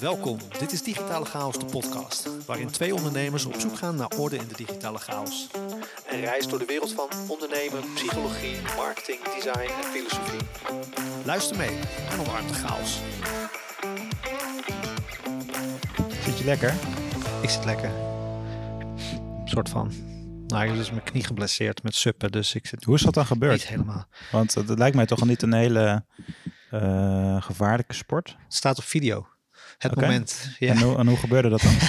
Welkom, 0.00 0.38
dit 0.58 0.72
is 0.72 0.82
Digitale 0.82 1.24
Chaos, 1.24 1.58
de 1.58 1.64
podcast, 1.64 2.28
waarin 2.46 2.70
twee 2.70 2.94
ondernemers 2.94 3.44
op 3.44 3.54
zoek 3.60 3.76
gaan 3.76 3.96
naar 3.96 4.08
orde 4.18 4.36
in 4.36 4.48
de 4.48 4.54
digitale 4.56 4.98
chaos. 4.98 5.48
Een 6.08 6.20
reis 6.20 6.46
door 6.48 6.58
de 6.58 6.64
wereld 6.64 6.92
van 6.92 7.08
ondernemen, 7.28 7.82
psychologie, 7.94 8.56
marketing, 8.76 9.18
design 9.34 9.70
en 9.82 9.84
filosofie. 9.92 10.40
Luister 11.24 11.56
mee 11.56 11.78
en 12.10 12.20
omarm 12.20 12.46
de 12.46 12.54
chaos. 12.54 12.98
Zit 16.24 16.38
je 16.38 16.44
lekker? 16.44 16.74
Ik 17.42 17.48
zit 17.50 17.64
lekker. 17.64 17.90
Een 17.90 19.48
soort 19.48 19.68
van. 19.68 19.92
Nou, 20.46 20.68
ik 20.68 20.74
is 20.80 20.90
mijn 20.90 21.02
knie 21.02 21.24
geblesseerd 21.24 21.82
met 21.82 21.94
suppen, 21.94 22.32
dus 22.32 22.54
ik 22.54 22.66
zit 22.66 22.84
Hoe 22.84 22.94
is 22.94 23.02
dat 23.02 23.14
dan 23.14 23.26
gebeurd? 23.26 23.52
niet 23.52 23.66
helemaal. 23.68 24.06
Want 24.32 24.54
het 24.54 24.78
lijkt 24.78 24.96
mij 24.96 25.06
toch 25.06 25.24
niet 25.24 25.42
een 25.42 25.52
hele 25.52 26.04
eh, 26.82 27.42
gevaarlijke 27.42 27.94
sport. 27.94 28.36
Het 28.44 28.54
staat 28.54 28.78
op 28.78 28.84
video. 28.84 29.26
Het 29.78 29.94
moment. 29.94 30.56
Ja. 30.58 30.70
En, 30.70 30.78
hoe, 30.80 30.98
en 30.98 31.06
hoe 31.06 31.16
gebeurde 31.16 31.48
dat 31.48 31.60
dan? 31.60 31.74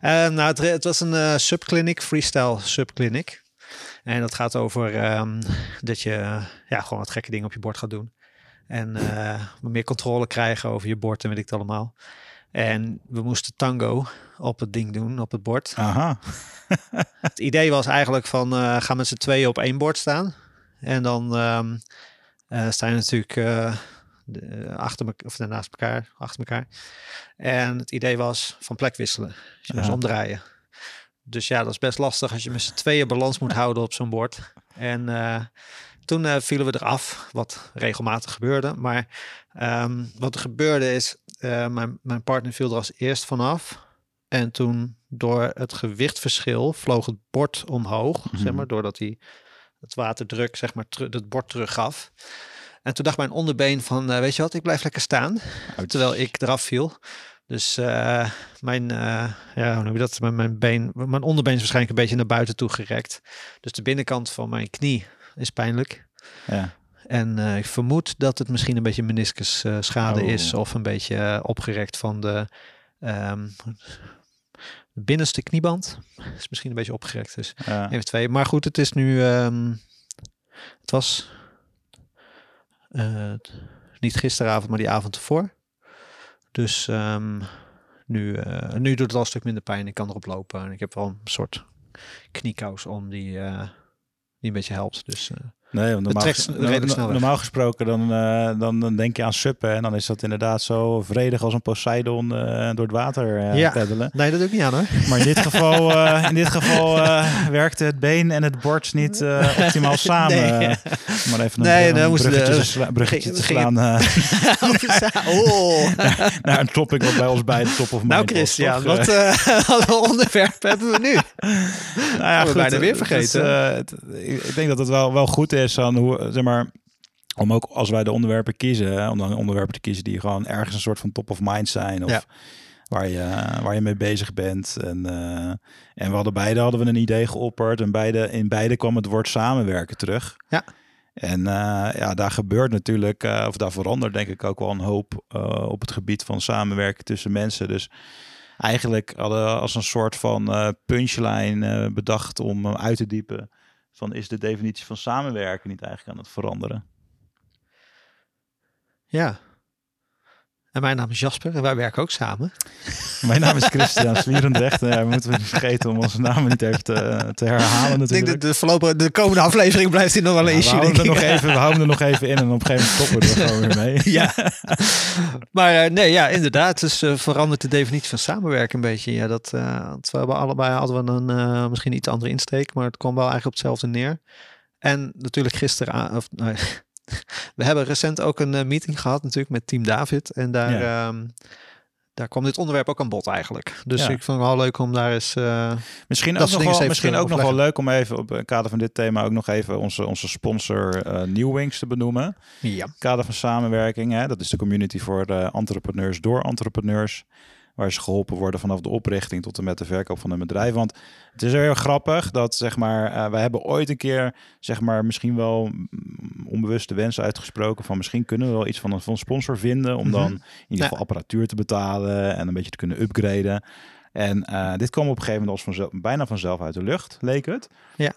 Eh, 0.00 0.28
nou, 0.28 0.48
het, 0.48 0.58
het 0.58 0.84
was 0.84 1.00
een 1.00 1.14
eh 1.14 1.36
subclinic, 1.36 2.02
freestyle 2.02 2.60
subclinic. 2.60 3.42
En 4.04 4.20
dat 4.20 4.34
gaat 4.34 4.56
over 4.56 4.94
ehm, 4.94 5.42
dat 5.80 6.00
je 6.00 6.40
ja, 6.68 6.80
gewoon 6.80 6.98
wat 6.98 7.10
gekke 7.10 7.30
dingen 7.30 7.46
op 7.46 7.52
je 7.52 7.58
bord 7.58 7.78
gaat 7.78 7.90
doen. 7.90 8.12
En 8.66 8.96
meer 9.60 9.84
controle 9.84 10.26
krijgen 10.26 10.70
over 10.70 10.88
je 10.88 10.96
bord 10.96 11.22
en 11.22 11.28
weet 11.28 11.38
ik 11.38 11.44
het 11.44 11.52
allemaal. 11.52 11.94
En 12.50 13.00
we 13.08 13.22
moesten 13.22 13.52
tango 13.56 14.06
op 14.38 14.60
het 14.60 14.72
ding 14.72 14.92
doen, 14.92 15.18
op 15.18 15.32
het 15.32 15.42
bord. 15.42 15.72
Aha. 15.76 16.18
Het 17.20 17.38
idee 17.38 17.70
was 17.70 17.86
eigenlijk 17.86 18.26
van, 18.26 18.52
eh 18.52 18.80
ga 18.80 18.94
met 18.94 19.06
z'n 19.06 19.14
tweeën 19.14 19.48
op 19.48 19.58
één 19.58 19.78
bord 19.78 19.98
staan. 19.98 20.34
En 20.80 21.02
dan 21.02 21.36
ehm 21.36 21.76
eh, 22.48 22.70
sta 22.70 22.86
je 22.86 22.94
natuurlijk 22.94 23.36
eh, 23.36 23.76
de- 24.24 24.74
achter 24.76 25.06
me, 25.06 25.14
of 25.24 25.38
naast 25.38 25.68
elkaar, 25.70 26.12
achter 26.18 26.38
elkaar. 26.38 26.66
En 27.36 27.78
het 27.78 27.90
idee 27.90 28.16
was 28.16 28.56
van 28.60 28.76
plek 28.76 28.96
wisselen. 28.96 29.28
Dus 29.58 29.66
je 29.66 29.74
moest 29.74 29.88
omdraaien. 29.88 30.42
Dus 31.22 31.48
ja, 31.48 31.62
dat 31.62 31.72
is 31.72 31.78
best 31.78 31.98
lastig 31.98 32.32
als 32.32 32.42
je 32.42 32.50
met 32.50 32.62
z'n 32.62 32.74
tweeën 32.74 33.08
balans 33.08 33.38
moet 33.38 33.52
houden 33.52 33.82
op 33.82 33.92
zo'n 33.92 34.10
bord. 34.10 34.52
En 34.74 35.08
eh, 35.08 35.40
toen 36.04 36.24
eh, 36.26 36.36
vielen 36.40 36.66
we 36.66 36.74
eraf, 36.74 37.28
wat 37.32 37.70
regelmatig 37.74 38.32
gebeurde. 38.32 38.74
Maar 38.74 39.06
ehm, 39.52 40.04
wat 40.18 40.34
er 40.34 40.40
gebeurde 40.40 40.94
is, 40.94 41.16
eh, 41.38 41.66
mijn, 41.66 41.98
mijn 42.02 42.22
partner 42.22 42.52
viel 42.52 42.70
er 42.70 42.76
als 42.76 42.92
eerst 42.96 43.24
vanaf. 43.24 43.84
En 44.28 44.50
toen 44.50 44.96
door 45.08 45.50
het 45.54 45.72
gewichtverschil 45.72 46.72
vloog 46.72 47.06
het 47.06 47.16
bord 47.30 47.64
omhoog, 47.70 48.22
zeg 48.32 48.42
Mhm. 48.44 48.54
maar, 48.54 48.66
doordat 48.66 48.98
hij 48.98 49.18
het 49.80 49.94
waterdruk, 49.94 50.56
zeg 50.56 50.74
maar, 50.74 50.84
het 50.88 51.28
bord 51.28 51.48
teruggaf. 51.48 52.10
En 52.82 52.94
toen 52.94 53.04
dacht 53.04 53.16
mijn 53.16 53.30
onderbeen 53.30 53.82
van, 53.82 54.10
eh, 54.10 54.18
weet 54.18 54.36
je 54.36 54.42
wat, 54.42 54.54
ik 54.54 54.62
blijf 54.62 54.82
lekker 54.82 55.00
staan. 55.00 55.40
Terwijl 55.86 56.16
ik 56.16 56.42
eraf 56.42 56.62
viel. 56.62 56.92
Dus 57.46 57.76
eh, 57.76 58.30
mijn, 58.60 58.90
eh, 58.90 59.32
ja, 59.54 59.74
hoe 59.74 59.82
noem 59.82 59.92
je 59.92 59.98
dat? 59.98 60.20
Mijn, 60.20 60.34
mijn 60.34 60.58
been, 60.58 60.90
mijn 60.94 61.22
onderbeen 61.22 61.52
is 61.54 61.58
waarschijnlijk 61.58 61.96
een 61.96 62.02
beetje 62.02 62.16
naar 62.16 62.26
buiten 62.26 62.56
toe 62.56 62.68
gerekt. 62.68 63.20
Dus 63.60 63.72
de 63.72 63.82
binnenkant 63.82 64.30
van 64.30 64.48
mijn 64.48 64.70
knie 64.70 65.06
is 65.34 65.50
pijnlijk. 65.50 66.06
Ja. 66.46 66.74
En 67.06 67.38
ik 67.38 67.66
vermoed 67.66 68.18
dat 68.18 68.38
het 68.38 68.48
misschien 68.48 68.76
een 68.76 68.82
beetje 68.82 69.02
meniscusschade 69.02 69.82
schade 69.82 70.22
Oh. 70.22 70.28
is. 70.28 70.54
Of 70.54 70.74
een 70.74 70.82
beetje 70.82 71.40
opgerekt 71.42 71.96
van 71.96 72.20
de 72.20 72.46
ehm, 73.00 73.48
de 73.64 74.15
binnenste 75.04 75.42
knieband. 75.42 75.98
Is 76.38 76.48
misschien 76.48 76.70
een 76.70 76.76
beetje 76.76 76.92
opgerekt. 76.92 77.34
Dus 77.34 77.54
Ja. 77.66 77.90
even 77.90 78.04
twee. 78.04 78.28
Maar 78.28 78.46
goed, 78.46 78.64
het 78.64 78.78
is 78.78 78.92
nu... 78.92 79.22
ehm, 79.22 79.74
het 80.80 80.90
was 80.90 81.30
eh, 82.88 83.34
niet 84.00 84.16
gisteravond, 84.16 84.68
maar 84.68 84.78
die 84.78 84.90
avond 84.90 85.16
ervoor. 85.16 85.54
Dus 86.52 86.88
ehm, 86.88 87.40
nu, 88.06 88.34
eh, 88.34 88.72
nu 88.72 88.88
doet 88.94 89.06
het 89.06 89.14
al 89.14 89.20
een 89.20 89.26
stuk 89.26 89.44
minder 89.44 89.62
pijn. 89.62 89.86
Ik 89.86 89.94
kan 89.94 90.08
erop 90.08 90.26
lopen. 90.26 90.60
En 90.64 90.70
ik 90.72 90.80
heb 90.80 90.94
wel 90.94 91.06
een 91.06 91.20
soort 91.24 91.64
kniekous 92.30 92.86
om 92.86 93.08
die, 93.10 93.38
eh, 93.40 93.58
die 94.38 94.50
een 94.50 94.52
beetje 94.52 94.74
helpt. 94.74 95.06
Dus 95.06 95.30
Nee, 95.82 95.92
want 95.92 96.04
normaal, 96.04 96.22
trekt 96.22 96.36
ges- 96.36 96.46
redelijk 96.58 96.84
no- 96.86 96.92
snel 96.92 97.04
weg. 97.08 97.18
normaal 97.20 97.36
gesproken 97.36 97.86
dan, 97.86 98.12
eh, 98.12 98.50
dan, 98.58 98.80
dan 98.80 98.96
denk 98.96 99.16
je 99.16 99.24
aan 99.24 99.32
suppen. 99.32 99.74
En 99.74 99.82
dan 99.82 99.94
is 99.94 100.06
dat 100.06 100.22
inderdaad 100.22 100.62
zo 100.62 101.02
vredig 101.02 101.42
als 101.42 101.54
een 101.54 101.62
Poseidon 101.62 102.34
eh, 102.34 102.70
door 102.74 102.84
het 102.84 102.90
water 102.94 103.38
eh 103.38 103.58
Ja. 103.58 103.70
peddelen. 103.70 104.10
nee, 104.12 104.30
dat 104.30 104.38
doe 104.38 104.48
ik 104.48 104.54
niet 104.54 104.62
aan 104.62 104.72
hoor. 104.74 104.84
Maar 105.08 105.18
in 105.18 105.24
dit 105.24 105.38
geval, 105.38 105.98
in 106.28 106.34
dit 106.34 106.48
geval 106.48 107.00
werkte 107.50 107.84
het 107.84 108.00
been 108.00 108.30
en 108.30 108.42
het 108.42 108.60
bord 108.60 108.94
niet 108.94 109.24
optimaal 109.58 109.96
samen. 109.96 110.36
Nee. 110.58 110.68
Maar 111.30 111.40
even 111.40 111.50
een, 111.54 111.60
Nee, 111.62 111.88
een 111.88 112.10
bruggetje, 112.12 112.30
de- 112.44 112.56
te 112.58 112.64
sla- 112.64 112.90
bruggetje 112.92 113.30
te 113.30 113.42
slaan 113.42 113.78
oh. 115.26 115.88
naar 116.42 116.60
een 116.60 116.70
topic 116.72 117.02
wat 117.02 117.16
bij 117.16 117.26
ons 117.26 117.44
beide 117.44 117.70
top 117.76 117.92
of 117.92 117.98
mind 118.00 118.08
Nou 118.08 118.24
Christian, 118.26 118.82
wat, 118.82 119.06
wat 119.66 120.00
onderwerp 120.08 120.56
hebben 120.62 120.90
we 120.90 120.98
nu? 121.00 121.14
Nou 122.18 122.30
ja, 122.30 122.46
we 122.46 122.52
bijna 122.52 122.78
weer 122.78 122.96
vergeten. 122.96 123.74
het- 123.74 123.94
ik 124.14 124.42
ik 124.42 124.54
denk 124.54 124.68
dat 124.68 124.78
het 124.78 124.88
wel, 124.88 125.12
wel 125.12 125.26
goed 125.26 125.52
is 125.52 125.65
aan 125.78 125.96
hoe, 125.96 126.28
zeg 126.30 126.42
maar, 126.42 126.70
om 127.36 127.52
ook 127.52 127.64
als 127.64 127.90
wij 127.90 128.04
de 128.04 128.12
onderwerpen 128.12 128.56
kiezen, 128.56 128.92
hè, 128.92 129.10
om 129.10 129.18
dan 129.18 129.34
onderwerpen 129.34 129.74
te 129.74 129.80
kiezen 129.80 130.04
die 130.04 130.20
gewoon 130.20 130.46
ergens 130.46 130.74
een 130.74 130.80
soort 130.80 130.98
van 130.98 131.12
top 131.12 131.30
of 131.30 131.38
mind 131.40 131.68
zijn 131.68 132.04
of 132.04 132.10
Ja. 132.10 132.22
waar, 132.88 133.08
je, 133.08 133.44
waar 133.62 133.74
je 133.74 133.80
mee 133.80 133.96
bezig 133.96 134.34
bent. 134.34 134.76
En, 134.80 135.06
eh, 135.06 135.48
en 135.94 136.08
we 136.08 136.14
hadden 136.14 136.32
beide 136.32 136.60
hadden 136.60 136.80
we 136.80 136.86
een 136.86 136.96
idee 136.96 137.26
geopperd 137.26 137.80
en 137.80 137.90
beide, 137.90 138.30
in 138.30 138.48
beide 138.48 138.76
kwam 138.76 138.96
het 138.96 139.06
woord 139.06 139.28
samenwerken 139.28 139.96
terug. 139.96 140.36
Ja. 140.48 140.64
En 141.14 141.46
eh, 141.46 141.90
ja, 141.94 142.14
daar 142.14 142.30
gebeurt 142.30 142.70
natuurlijk, 142.70 143.22
eh, 143.22 143.44
of 143.48 143.56
daar 143.56 143.72
verandert 143.72 144.14
denk 144.14 144.28
ik 144.28 144.44
ook 144.44 144.58
wel 144.58 144.70
een 144.70 144.80
hoop 144.80 145.24
op 145.68 145.80
het 145.80 145.92
gebied 145.92 146.22
van 146.22 146.40
samenwerken 146.40 147.04
tussen 147.04 147.32
mensen. 147.32 147.68
Dus 147.68 147.90
eigenlijk 148.58 149.12
hadden 149.16 149.44
we 149.44 149.50
als 149.50 149.74
een 149.74 149.82
soort 149.82 150.16
van 150.16 150.74
punchline 150.86 151.90
bedacht 151.92 152.40
om 152.40 152.76
uit 152.76 152.96
te 152.96 153.06
diepen 153.06 153.50
van 153.96 154.12
is 154.14 154.28
de 154.28 154.38
definitie 154.38 154.84
van 154.84 154.96
samenwerken 154.96 155.70
niet 155.70 155.82
eigenlijk 155.82 156.12
aan 156.18 156.24
het 156.24 156.32
veranderen? 156.32 156.84
Ja. 159.06 159.40
En 160.76 160.82
mijn 160.82 160.96
naam 160.96 161.10
is 161.10 161.20
Jasper 161.20 161.54
en 161.54 161.62
wij 161.62 161.76
werken 161.76 162.02
ook 162.02 162.10
samen. 162.10 162.52
Mijn 163.20 163.40
naam 163.40 163.56
is 163.56 163.64
Christian 163.64 164.16
Slierendrecht. 164.16 164.82
en 164.82 164.88
ja, 164.88 164.98
we 164.98 165.08
moeten 165.10 165.30
we 165.30 165.36
niet 165.36 165.46
vergeten 165.46 165.90
om 165.90 165.98
onze 165.98 166.20
namen 166.20 166.48
niet 166.48 166.62
even 166.62 166.82
te, 166.82 167.30
te 167.34 167.44
herhalen 167.44 167.82
Ik 167.82 167.88
denk 167.88 167.98
natuurlijk. 167.98 168.26
dat 168.26 168.40
de, 168.40 168.54
voorlopige, 168.54 168.96
de 168.96 169.10
komende 169.10 169.40
aflevering 169.40 169.90
blijft 169.90 170.14
hij 170.14 170.22
nog 170.22 170.34
wel 170.34 170.48
Ja, 170.48 170.54
eens. 170.54 170.70
we, 170.70 170.76
houden 170.76 171.00
er 171.00 171.06
nog 171.06 171.20
even, 171.20 171.48
we 171.48 171.58
houden 171.58 171.80
er 171.80 171.86
nog 171.86 172.00
even 172.00 172.28
in 172.28 172.36
en 172.36 172.50
op 172.50 172.60
een 172.60 172.66
gegeven 172.66 172.86
moment 172.86 173.08
stoppen 173.08 173.28
we 173.28 173.42
er 173.42 173.48
gewoon 173.48 173.60
weer 173.60 173.76
mee. 173.84 174.00
Ja. 174.04 174.34
maar 175.58 175.84
eh, 175.84 175.90
nee, 175.90 176.12
ja, 176.12 176.28
inderdaad. 176.28 176.80
Dus 176.80 177.02
eh, 177.02 177.16
verandert 177.16 177.60
de 177.60 177.68
definitie 177.68 178.08
van 178.08 178.18
samenwerken 178.18 178.74
een 178.74 178.90
beetje. 178.90 179.12
Ja, 179.12 179.26
dat, 179.26 179.52
eh, 179.54 179.88
want 179.88 180.10
we 180.10 180.18
hebben 180.18 180.36
allebei 180.36 180.72
hadden 180.72 181.04
we 181.04 181.12
een 181.12 181.30
eh, 181.30 181.68
misschien 181.68 181.92
iets 181.92 182.08
andere 182.08 182.30
insteek, 182.30 182.74
maar 182.74 182.84
het 182.84 182.96
kwam 182.96 183.14
wel 183.14 183.30
eigenlijk 183.30 183.46
op 183.46 183.52
hetzelfde 183.62 183.86
neer. 183.98 184.20
En 184.78 185.12
natuurlijk 185.16 185.54
gisteren, 185.54 186.16
of, 186.16 186.28
we 187.54 187.64
hebben 187.64 187.84
recent 187.84 188.20
ook 188.20 188.40
een 188.40 188.54
eh, 188.54 188.64
meeting 188.64 189.00
gehad 189.00 189.22
natuurlijk 189.22 189.50
met 189.50 189.66
Team 189.66 189.82
David. 189.84 190.30
En 190.30 190.50
daar, 190.50 190.82
ehm, 190.82 191.26
daar 192.14 192.28
kwam 192.28 192.44
dit 192.44 192.58
onderwerp 192.58 192.88
ook 192.88 193.00
aan 193.00 193.08
bod 193.08 193.26
eigenlijk. 193.26 193.82
Dus 193.84 194.00
Ja. 194.06 194.08
ik 194.08 194.22
vond 194.22 194.38
het 194.38 194.46
wel 194.46 194.56
leuk 194.56 194.78
om 194.78 194.92
daar 194.92 195.12
eens... 195.12 195.34
eh, 195.34 195.72
Misschien 196.08 196.38
ook, 196.38 196.50
nog 196.50 196.62
wel, 196.78 196.86
misschien 196.88 197.14
ook 197.14 197.28
nog 197.28 197.42
wel 197.42 197.54
leuk 197.54 197.78
om 197.78 197.88
even 197.88 198.16
op 198.18 198.28
het 198.28 198.44
kader 198.44 198.70
van 198.70 198.78
dit 198.78 198.94
thema 198.94 199.22
ook 199.22 199.30
nog 199.32 199.46
even 199.48 199.78
onze, 199.78 200.06
onze 200.06 200.28
sponsor 200.28 201.02
eh 201.06 201.22
Newwings 201.22 201.78
te 201.78 201.86
benoemen. 201.86 202.36
ja. 202.60 202.86
kader 202.98 203.24
van 203.24 203.34
samenwerking. 203.34 204.12
Hè? 204.12 204.26
Dat 204.26 204.40
is 204.40 204.48
de 204.48 204.56
community 204.56 204.98
voor 204.98 205.26
de 205.26 205.50
entrepreneurs 205.52 206.20
door 206.20 206.40
entrepreneurs. 206.40 207.24
Waar 207.76 207.92
ze 207.92 208.00
geholpen 208.00 208.36
worden 208.36 208.60
vanaf 208.60 208.80
de 208.80 208.88
oprichting 208.88 209.42
tot 209.42 209.58
en 209.58 209.64
met 209.64 209.78
de 209.78 209.84
verkoop 209.84 210.18
van 210.18 210.30
een 210.30 210.38
bedrijf. 210.38 210.74
Want 210.74 210.92
het 211.32 211.42
is 211.42 211.52
heel 211.52 211.74
grappig 211.74 212.30
dat, 212.30 212.54
zeg 212.54 212.76
maar, 212.76 213.12
eh 213.12 213.30
wij 213.30 213.40
hebben 213.40 213.60
ooit 213.62 213.88
een 213.88 213.96
keer, 213.96 214.34
zeg 214.60 214.80
maar, 214.80 215.04
misschien 215.04 215.36
wel 215.36 215.66
mm, 215.72 215.88
onbewuste 216.46 216.94
wensen 216.94 217.24
uitgesproken. 217.24 217.84
Van 217.84 217.96
misschien 217.96 218.24
kunnen 218.24 218.48
we 218.48 218.52
wel 218.54 218.66
iets 218.66 218.80
van 218.80 218.92
een, 218.92 219.00
van 219.00 219.12
een 219.12 219.18
sponsor 219.18 219.58
vinden. 219.58 219.96
Om 219.96 220.10
dan 220.10 220.22
Mhm. 220.22 220.32
in 220.32 220.40
ieder 220.68 220.76
Ja. 220.76 220.82
geval 220.82 220.98
apparatuur 220.98 221.46
te 221.46 221.54
betalen 221.54 222.36
en 222.36 222.48
een 222.48 222.54
beetje 222.54 222.70
te 222.70 222.76
kunnen 222.76 223.00
upgraden. 223.02 223.62
En 224.12 224.44
eh, 224.44 224.74
dit 224.76 224.90
kwam 224.90 225.04
op 225.08 225.16
een 225.16 225.22
gegeven 225.22 225.40
moment 225.40 225.56
als 225.56 225.62
vanzelf, 225.64 225.90
bijna 225.92 226.26
vanzelf 226.26 226.60
uit 226.60 226.74
de 226.74 226.82
lucht, 226.82 227.18
leek 227.20 227.46
het. 227.46 227.68
Ja. 227.96 228.12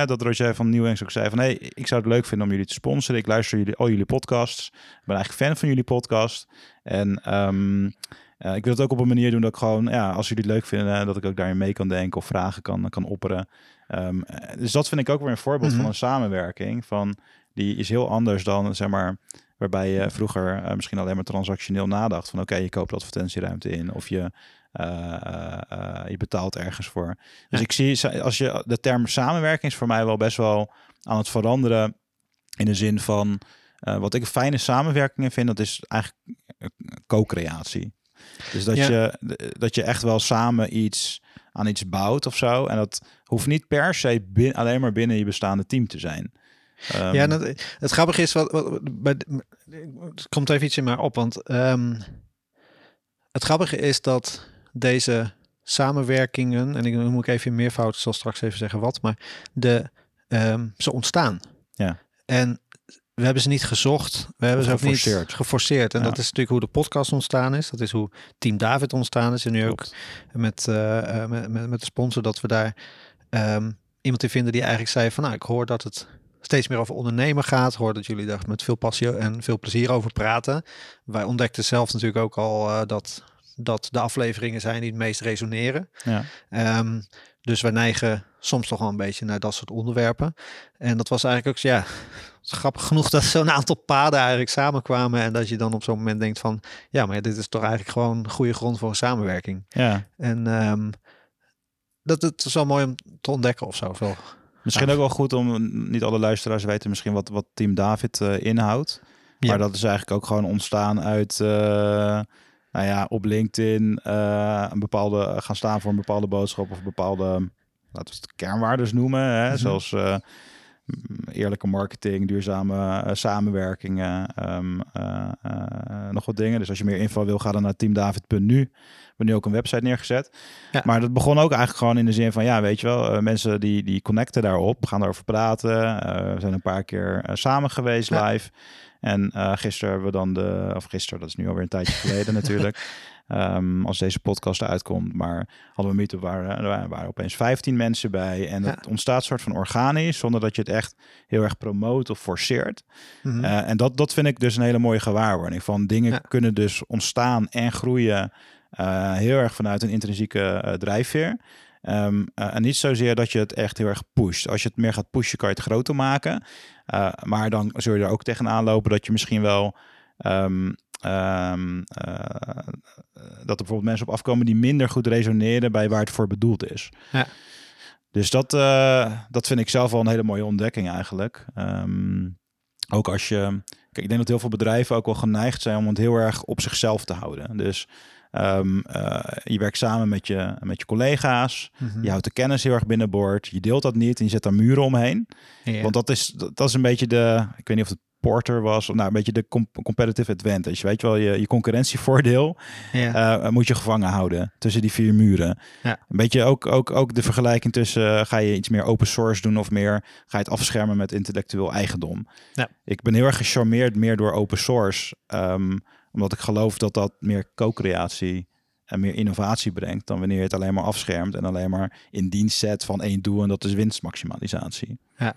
Eh, 0.00 0.06
dat 0.06 0.22
Roger 0.22 0.54
van 0.54 0.68
Nieuwings 0.68 1.02
ook 1.02 1.10
zei 1.10 1.28
van... 1.28 1.38
hey, 1.38 1.52
ik 1.58 1.86
zou 1.86 2.00
het 2.00 2.10
leuk 2.10 2.24
vinden 2.24 2.46
om 2.46 2.52
jullie 2.52 2.66
te 2.68 2.72
sponsoren. 2.74 3.20
Ik 3.20 3.26
luister 3.26 3.58
jullie, 3.58 3.74
al 3.76 3.88
jullie 3.88 4.04
podcasts. 4.04 4.66
Ik 4.74 5.02
ben 5.06 5.16
eigenlijk 5.16 5.44
fan 5.46 5.56
van 5.56 5.68
jullie 5.68 5.84
podcast. 5.84 6.48
En 6.82 7.20
ehm, 7.24 7.90
eh, 8.38 8.54
ik 8.54 8.64
wil 8.64 8.72
het 8.72 8.82
ook 8.82 8.92
op 8.92 8.98
een 9.00 9.08
manier 9.08 9.30
doen 9.30 9.40
dat 9.40 9.50
ik 9.50 9.56
gewoon... 9.56 9.84
Ja, 9.86 10.10
als 10.10 10.28
jullie 10.28 10.44
het 10.44 10.52
leuk 10.52 10.66
vinden, 10.66 11.06
dat 11.06 11.16
ik 11.16 11.24
ook 11.24 11.36
daarin 11.36 11.58
mee 11.58 11.72
kan 11.72 11.88
denken... 11.88 12.20
of 12.20 12.26
vragen 12.26 12.62
kan, 12.62 12.88
kan 12.88 13.04
opperen. 13.04 13.48
Ehm, 13.86 14.20
eh, 14.22 14.56
dus 14.58 14.72
dat 14.72 14.88
vind 14.88 15.00
ik 15.00 15.08
ook 15.08 15.20
weer 15.20 15.30
een 15.30 15.36
voorbeeld 15.36 15.70
Mhm. 15.72 15.80
van 15.80 15.88
een 15.88 15.94
samenwerking. 15.94 16.84
Van, 16.86 17.16
die 17.54 17.76
is 17.76 17.88
heel 17.88 18.08
anders 18.10 18.44
dan, 18.44 18.74
zeg 18.74 18.88
maar... 18.88 19.16
Waarbij 19.58 19.88
je 19.90 20.10
vroeger 20.10 20.62
eh, 20.62 20.74
misschien 20.74 20.98
alleen 20.98 21.14
maar 21.14 21.24
transactioneel 21.24 21.86
nadacht. 21.86 22.30
Van 22.30 22.40
oké, 22.40 22.54
je 22.56 22.68
koopt 22.68 22.92
advertentieruimte 22.92 23.68
in. 23.68 23.92
Of 23.92 24.08
je, 24.08 24.30
eh, 24.72 25.14
eh, 25.14 25.60
eh, 25.68 26.08
je 26.10 26.16
betaalt 26.16 26.56
ergens 26.56 26.86
voor. 26.86 27.14
Dus 27.48 27.58
Ja. 27.58 27.58
ik 27.58 27.72
zie, 27.72 28.22
als 28.22 28.38
je 28.38 28.62
de 28.66 28.80
term 28.80 29.06
samenwerking 29.06 29.72
is 29.72 29.78
voor 29.78 29.86
mij 29.86 30.04
wel 30.04 30.16
best 30.16 30.36
wel 30.36 30.72
aan 31.02 31.18
het 31.18 31.28
veranderen. 31.28 31.96
In 32.56 32.64
de 32.64 32.74
zin 32.74 33.00
van, 33.00 33.40
eh, 33.78 33.96
wat 33.96 34.14
ik 34.14 34.26
fijne 34.26 34.56
samenwerkingen 34.58 35.30
vind, 35.30 35.46
dat 35.46 35.58
is 35.58 35.82
eigenlijk 35.88 36.22
eh, 36.58 36.68
co-creatie. 37.06 37.92
Dus 38.52 38.64
dat, 38.64 38.76
Ja. 38.76 38.88
je, 38.88 39.18
dat 39.58 39.74
je 39.74 39.82
echt 39.82 40.02
wel 40.02 40.20
samen 40.20 40.76
iets 40.76 41.22
aan 41.52 41.66
iets 41.66 41.88
bouwt 41.88 42.26
of 42.26 42.36
zo. 42.36 42.66
En 42.66 42.76
dat 42.76 43.00
hoeft 43.24 43.46
niet 43.46 43.66
per 43.68 43.94
se 43.94 44.24
bin- 44.28 44.54
alleen 44.54 44.80
maar 44.80 44.92
binnen 44.92 45.16
je 45.16 45.24
bestaande 45.24 45.66
team 45.66 45.86
te 45.86 45.98
zijn. 45.98 46.32
Ehm, 46.92 47.14
Ja, 47.14 47.26
dat, 47.26 47.42
het 47.78 47.90
grappige 47.90 48.22
is, 48.22 48.32
wat, 48.32 48.50
wat, 48.50 48.80
bij, 49.00 49.16
het 50.14 50.28
komt 50.28 50.50
even 50.50 50.66
iets 50.66 50.76
in 50.76 50.84
mij 50.84 50.96
op, 50.96 51.14
want 51.14 51.42
ehm, 51.42 52.00
het 53.32 53.44
grappige 53.44 53.76
is 53.76 54.00
dat 54.00 54.46
deze 54.72 55.32
samenwerkingen, 55.62 56.76
en 56.76 56.84
ik 56.84 56.94
moet 56.94 57.26
ik 57.28 57.34
even 57.34 57.50
in 57.50 57.56
meervoud, 57.56 57.94
ik 57.94 58.00
zal 58.00 58.12
straks 58.12 58.40
even 58.40 58.58
zeggen 58.58 58.80
wat, 58.80 59.02
maar 59.02 59.18
de, 59.52 59.90
ehm, 60.28 60.66
ze 60.76 60.92
ontstaan. 60.92 61.40
Ja. 61.74 61.98
En 62.26 62.60
we 63.18 63.24
hebben 63.24 63.42
ze 63.42 63.48
niet 63.48 63.64
gezocht, 63.64 64.28
we 64.36 64.46
hebben 64.46 64.64
ze 64.64 64.72
ook 64.72 64.80
niet 64.80 64.96
geforceerd. 64.98 65.34
geforceerd. 65.34 65.94
En 65.94 66.00
Ja. 66.00 66.06
dat 66.06 66.18
is 66.18 66.24
natuurlijk 66.24 66.50
hoe 66.50 66.60
de 66.60 66.66
podcast 66.66 67.12
ontstaan 67.12 67.54
is. 67.54 67.70
Dat 67.70 67.80
is 67.80 67.90
hoe 67.90 68.10
Team 68.38 68.56
David 68.56 68.92
ontstaan 68.92 69.32
is. 69.32 69.44
En 69.44 69.52
nu 69.52 69.68
ook 69.68 69.86
met, 70.32 70.68
eh, 70.68 71.22
eh, 71.22 71.30
met, 71.30 71.48
met, 71.48 71.68
met 71.68 71.80
de 71.80 71.86
sponsor 71.86 72.22
dat 72.22 72.40
we 72.40 72.48
daar 72.48 72.76
ehm, 73.30 73.70
iemand 74.00 74.22
in 74.22 74.30
vinden 74.30 74.52
die 74.52 74.60
eigenlijk 74.60 74.90
zei 74.90 75.10
van 75.10 75.22
nou 75.22 75.34
ik 75.34 75.42
hoor 75.42 75.66
dat 75.66 75.82
het 75.82 76.06
steeds 76.40 76.68
meer 76.68 76.78
over 76.78 76.94
ondernemen 76.94 77.44
gaat. 77.44 77.74
Hoor 77.74 77.94
dat 77.94 78.06
jullie 78.06 78.26
daar 78.26 78.40
met 78.48 78.62
veel 78.62 78.74
passie 78.76 79.16
en 79.16 79.42
veel 79.42 79.58
plezier 79.58 79.90
over 79.92 80.12
praten. 80.12 80.62
Wij 81.04 81.22
ontdekten 81.24 81.64
zelf 81.64 81.92
natuurlijk 81.92 82.24
ook 82.24 82.36
al 82.36 82.68
eh, 82.68 82.80
dat 82.86 83.22
dat 83.60 83.88
de 83.90 84.00
afleveringen 84.00 84.60
zijn 84.60 84.80
die 84.80 84.90
het 84.90 84.98
meest 84.98 85.20
resoneren. 85.20 85.88
Ja. 86.04 86.24
Ehm, 86.50 87.00
dus 87.40 87.60
wij 87.60 87.70
neigen 87.70 88.24
soms 88.40 88.68
toch 88.68 88.78
wel 88.78 88.88
een 88.88 88.96
beetje 88.96 89.24
naar 89.24 89.40
dat 89.40 89.54
soort 89.54 89.70
onderwerpen. 89.70 90.34
En 90.76 90.96
dat 90.96 91.08
was 91.08 91.24
eigenlijk 91.24 91.56
ook, 91.56 91.62
ja, 91.62 91.84
grappig 92.42 92.86
genoeg 92.86 93.08
dat 93.08 93.22
zo'n 93.22 93.50
aantal 93.50 93.76
paden 93.76 94.18
eigenlijk 94.18 94.50
samenkwamen. 94.50 95.20
En 95.20 95.32
dat 95.32 95.48
je 95.48 95.56
dan 95.56 95.74
op 95.74 95.82
zo'n 95.82 95.98
moment 95.98 96.20
denkt 96.20 96.38
van, 96.38 96.60
ja, 96.90 97.06
maar 97.06 97.22
dit 97.22 97.36
is 97.36 97.48
toch 97.48 97.62
eigenlijk 97.62 97.90
gewoon 97.90 98.18
een 98.18 98.30
goede 98.30 98.54
grond 98.54 98.78
voor 98.78 98.88
een 98.88 98.94
samenwerking. 98.94 99.64
ja. 99.68 100.06
En 100.16 100.46
ehm, 100.46 100.90
dat 102.02 102.22
het 102.22 102.44
is 102.44 102.54
wel 102.54 102.66
mooi 102.66 102.84
om 102.84 102.94
te 103.20 103.30
ontdekken 103.30 103.66
of 103.66 103.76
zo. 103.76 103.94
Wel. 103.98 104.14
Misschien 104.62 104.90
ook 104.90 104.96
wel 104.96 105.08
goed 105.08 105.32
om, 105.32 105.70
niet 105.90 106.02
alle 106.02 106.18
luisteraars 106.18 106.64
weten 106.64 106.88
misschien 106.88 107.12
wat, 107.12 107.28
wat 107.28 107.46
Team 107.54 107.74
David 107.74 108.20
eh, 108.20 108.44
inhoudt. 108.44 109.00
Ja. 109.38 109.48
Maar 109.48 109.58
dat 109.58 109.74
is 109.74 109.82
eigenlijk 109.82 110.16
ook 110.16 110.26
gewoon 110.26 110.44
ontstaan 110.44 111.00
uit, 111.00 111.40
eh, 111.40 111.48
nou 112.70 112.86
ja, 112.86 113.06
op 113.08 113.24
LinkedIn 113.24 114.00
eh, 114.02 114.66
een 114.70 114.78
bepaalde, 114.78 115.34
gaan 115.40 115.56
staan 115.56 115.80
voor 115.80 115.90
een 115.90 115.96
bepaalde 115.96 116.26
boodschap 116.26 116.70
of 116.70 116.82
bepaalde, 116.82 117.50
laten 117.92 118.14
we 118.14 118.20
het 118.20 118.32
kernwaardes 118.36 118.92
noemen. 118.92 119.20
Hè? 119.20 119.48
Mhm. 119.48 119.56
Zoals 119.56 119.92
eh, 119.92 120.16
m, 120.84 121.30
eerlijke 121.32 121.66
marketing, 121.66 122.28
duurzame 122.28 123.00
eh, 123.02 123.14
samenwerkingen, 123.14 124.34
ehm, 124.34 124.80
eh, 124.92 126.08
nog 126.10 126.24
wat 126.24 126.36
dingen. 126.36 126.58
Dus 126.58 126.68
als 126.68 126.78
je 126.78 126.84
meer 126.84 126.96
info 126.98 127.24
wil, 127.24 127.38
ga 127.38 127.52
dan 127.52 127.62
naar 127.62 127.76
teamdavid.nu. 127.76 128.60
We 128.60 129.24
hebben 129.24 129.26
nu 129.26 129.34
ook 129.34 129.46
een 129.46 129.52
website 129.52 129.82
neergezet. 129.82 130.30
Ja. 130.72 130.82
Maar 130.84 131.00
dat 131.00 131.12
begon 131.12 131.38
ook 131.38 131.50
eigenlijk 131.50 131.78
gewoon 131.78 131.98
in 131.98 132.04
de 132.04 132.12
zin 132.12 132.32
van, 132.32 132.44
ja, 132.44 132.60
weet 132.60 132.80
je 132.80 132.86
wel, 132.86 133.22
mensen 133.22 133.60
die, 133.60 133.82
die 133.82 134.02
connecten 134.02 134.42
daarop, 134.42 134.86
gaan 134.86 134.98
daarover 134.98 135.24
praten. 135.24 135.70
We 136.34 136.36
zijn 136.38 136.52
een 136.52 136.62
paar 136.62 136.84
keer 136.84 137.30
samen 137.32 137.70
geweest 137.70 138.08
Ja. 138.08 138.28
live. 138.30 138.50
En 139.00 139.30
gisteren 139.58 139.94
hebben 139.94 140.12
we 140.12 140.16
dan 140.18 140.32
de, 140.32 140.72
of 140.76 140.84
gisteren, 140.84 141.20
dat 141.20 141.28
is 141.28 141.34
nu 141.34 141.48
alweer 141.48 141.62
een 141.62 141.68
tijdje 141.68 141.92
geleden 141.92 142.34
natuurlijk, 142.40 142.76
ehm, 143.28 143.84
als 143.86 143.98
deze 143.98 144.18
podcast 144.18 144.62
uitkomt. 144.62 145.12
Maar 145.14 145.48
hadden 145.72 145.94
we 145.94 146.00
meetup 146.00 146.20
waar 146.20 146.58
er 146.58 146.62
waren, 146.68 146.88
waren 146.88 147.08
opeens 147.08 147.36
15 147.36 147.76
mensen 147.76 148.10
bij. 148.10 148.48
En 148.48 148.62
dat 148.62 148.74
Ja. 148.84 148.90
ontstaat 148.90 149.24
soort 149.24 149.42
van 149.42 149.56
organisch, 149.56 150.18
zonder 150.18 150.40
dat 150.40 150.54
je 150.56 150.60
het 150.62 150.70
echt 150.70 150.94
heel 151.26 151.42
erg 151.42 151.56
promoot 151.58 152.10
of 152.10 152.18
forceert. 152.18 152.84
Mhm. 153.22 153.44
Eh, 153.44 153.68
en 153.68 153.76
dat, 153.76 153.96
dat 153.96 154.12
vind 154.14 154.26
ik 154.26 154.38
dus 154.40 154.56
een 154.56 154.62
hele 154.62 154.78
mooie 154.78 155.00
gewaarwording. 155.00 155.62
Van 155.62 155.86
dingen 155.86 156.12
Ja. 156.12 156.18
kunnen 156.28 156.54
dus 156.54 156.86
ontstaan 156.86 157.48
en 157.48 157.72
groeien 157.72 158.32
eh, 158.70 159.12
heel 159.14 159.38
erg 159.38 159.54
vanuit 159.54 159.82
een 159.82 159.88
intrinsieke 159.88 160.40
eh, 160.42 160.72
drijfveer. 160.72 161.36
Ehm, 161.82 162.24
eh, 162.34 162.54
en 162.54 162.62
niet 162.62 162.76
zozeer 162.76 163.14
dat 163.14 163.32
je 163.32 163.38
het 163.38 163.52
echt 163.52 163.78
heel 163.78 163.86
erg 163.86 164.02
pusht. 164.12 164.48
Als 164.48 164.62
je 164.62 164.68
het 164.68 164.76
meer 164.76 164.92
gaat 164.92 165.10
pushen, 165.10 165.38
kan 165.38 165.48
je 165.48 165.54
het 165.54 165.64
groter 165.64 165.94
maken. 165.94 166.42
Eh, 166.86 167.12
maar 167.24 167.50
dan 167.50 167.70
zul 167.76 167.94
je 167.94 168.04
er 168.04 168.10
ook 168.10 168.22
tegenaan 168.22 168.64
lopen 168.64 168.90
dat 168.90 169.06
je 169.06 169.12
misschien 169.12 169.42
wel... 169.42 169.76
ehm, 170.18 170.72
ehm, 170.98 171.82
eh, 171.84 172.14
dat 173.44 173.60
er 173.60 173.64
bijvoorbeeld 173.66 173.82
mensen 173.82 174.06
op 174.06 174.12
afkomen 174.12 174.46
die 174.46 174.56
minder 174.56 174.88
goed 174.88 175.06
resoneren 175.06 175.72
bij 175.72 175.88
waar 175.88 176.00
het 176.00 176.10
voor 176.10 176.26
bedoeld 176.26 176.70
is. 176.70 176.88
Ja. 177.12 177.26
Dus 178.10 178.30
dat, 178.30 178.54
eh, 178.54 179.20
dat 179.28 179.46
vind 179.46 179.60
ik 179.60 179.68
zelf 179.68 179.90
wel 179.90 180.00
een 180.00 180.08
hele 180.08 180.22
mooie 180.22 180.44
ontdekking 180.44 180.88
eigenlijk. 180.88 181.46
Ehm, 181.54 182.28
ook 182.88 183.08
als 183.08 183.28
je. 183.28 183.62
Kijk, 183.68 184.06
ik 184.06 184.08
denk 184.08 184.18
dat 184.18 184.28
heel 184.28 184.38
veel 184.38 184.48
bedrijven 184.48 184.96
ook 184.96 185.06
wel 185.06 185.14
geneigd 185.14 185.62
zijn 185.62 185.76
om 185.76 185.86
het 185.86 185.98
heel 185.98 186.14
erg 186.14 186.42
op 186.42 186.60
zichzelf 186.60 187.04
te 187.04 187.12
houden. 187.12 187.56
Dus 187.56 187.88
ehm, 188.30 188.78
eh, 188.80 189.36
je 189.44 189.58
werkt 189.58 189.78
samen 189.78 190.08
met 190.08 190.26
je, 190.26 190.56
met 190.60 190.78
je 190.78 190.86
collega's. 190.86 191.70
Mhm. 191.78 192.02
Je 192.02 192.08
houdt 192.08 192.24
de 192.24 192.32
kennis 192.32 192.62
heel 192.62 192.72
erg 192.72 192.86
binnenboord. 192.86 193.46
Je 193.46 193.60
deelt 193.60 193.82
dat 193.82 193.94
niet 193.94 194.18
en 194.18 194.24
je 194.24 194.30
zet 194.30 194.42
daar 194.42 194.54
muren 194.54 194.84
omheen. 194.84 195.28
Ja. 195.64 195.82
Want 195.82 195.94
dat 195.94 196.10
is, 196.10 196.26
dat 196.26 196.56
dat 196.56 196.68
is 196.68 196.74
een 196.74 196.82
beetje 196.82 197.06
de. 197.06 197.46
Ik 197.56 197.68
weet 197.68 197.76
niet 197.76 197.86
of 197.86 197.92
het 197.92 198.07
Porter 198.20 198.62
was. 198.62 198.88
Nou, 198.88 199.06
een 199.06 199.12
beetje 199.12 199.32
de 199.32 199.48
com- 199.48 199.68
competitive 199.82 200.32
advantage. 200.32 200.86
Weet 200.86 201.00
je 201.00 201.06
wel, 201.06 201.16
je, 201.16 201.40
je 201.40 201.46
concurrentievoordeel 201.46 202.56
ja. 202.92 203.40
eh, 203.40 203.50
moet 203.50 203.66
je 203.66 203.74
gevangen 203.74 204.08
houden 204.08 204.52
tussen 204.58 204.80
die 204.80 204.92
vier 204.92 205.14
muren. 205.14 205.58
Ja. 205.82 205.90
Een 206.08 206.16
beetje 206.16 206.44
ook, 206.44 206.66
ook, 206.66 206.90
ook 206.90 207.14
de 207.14 207.22
vergelijking 207.22 207.72
tussen 207.72 208.18
eh, 208.18 208.24
ga 208.24 208.36
je 208.36 208.54
iets 208.54 208.68
meer 208.68 208.82
open 208.82 209.06
source 209.06 209.42
doen 209.42 209.58
of 209.58 209.70
meer 209.70 210.04
ga 210.26 210.38
je 210.38 210.44
het 210.44 210.50
afschermen 210.50 210.96
met 210.96 211.12
intellectueel 211.12 211.72
eigendom. 211.72 212.28
Ja. 212.52 212.68
Ik 212.84 213.02
ben 213.02 213.14
heel 213.14 213.26
erg 213.26 213.36
gecharmeerd 213.36 213.96
meer 213.96 214.16
door 214.16 214.32
open 214.32 214.58
source, 214.58 215.16
ehm, 215.26 215.76
omdat 216.12 216.32
ik 216.32 216.38
geloof 216.38 216.78
dat 216.78 216.94
dat 216.94 217.12
meer 217.18 217.50
co-creatie 217.54 218.48
en 218.84 219.00
meer 219.00 219.14
innovatie 219.14 219.72
brengt 219.72 220.06
dan 220.06 220.18
wanneer 220.18 220.36
je 220.36 220.42
het 220.42 220.54
alleen 220.54 220.74
maar 220.74 220.84
afschermt 220.84 221.34
en 221.34 221.44
alleen 221.44 221.70
maar 221.70 222.06
in 222.10 222.28
dienst 222.28 222.58
zet 222.58 222.84
van 222.84 223.02
één 223.02 223.20
doel 223.20 223.42
en 223.42 223.48
dat 223.48 223.64
is 223.64 223.72
winstmaximalisatie. 223.74 224.98
Ja. 225.16 225.34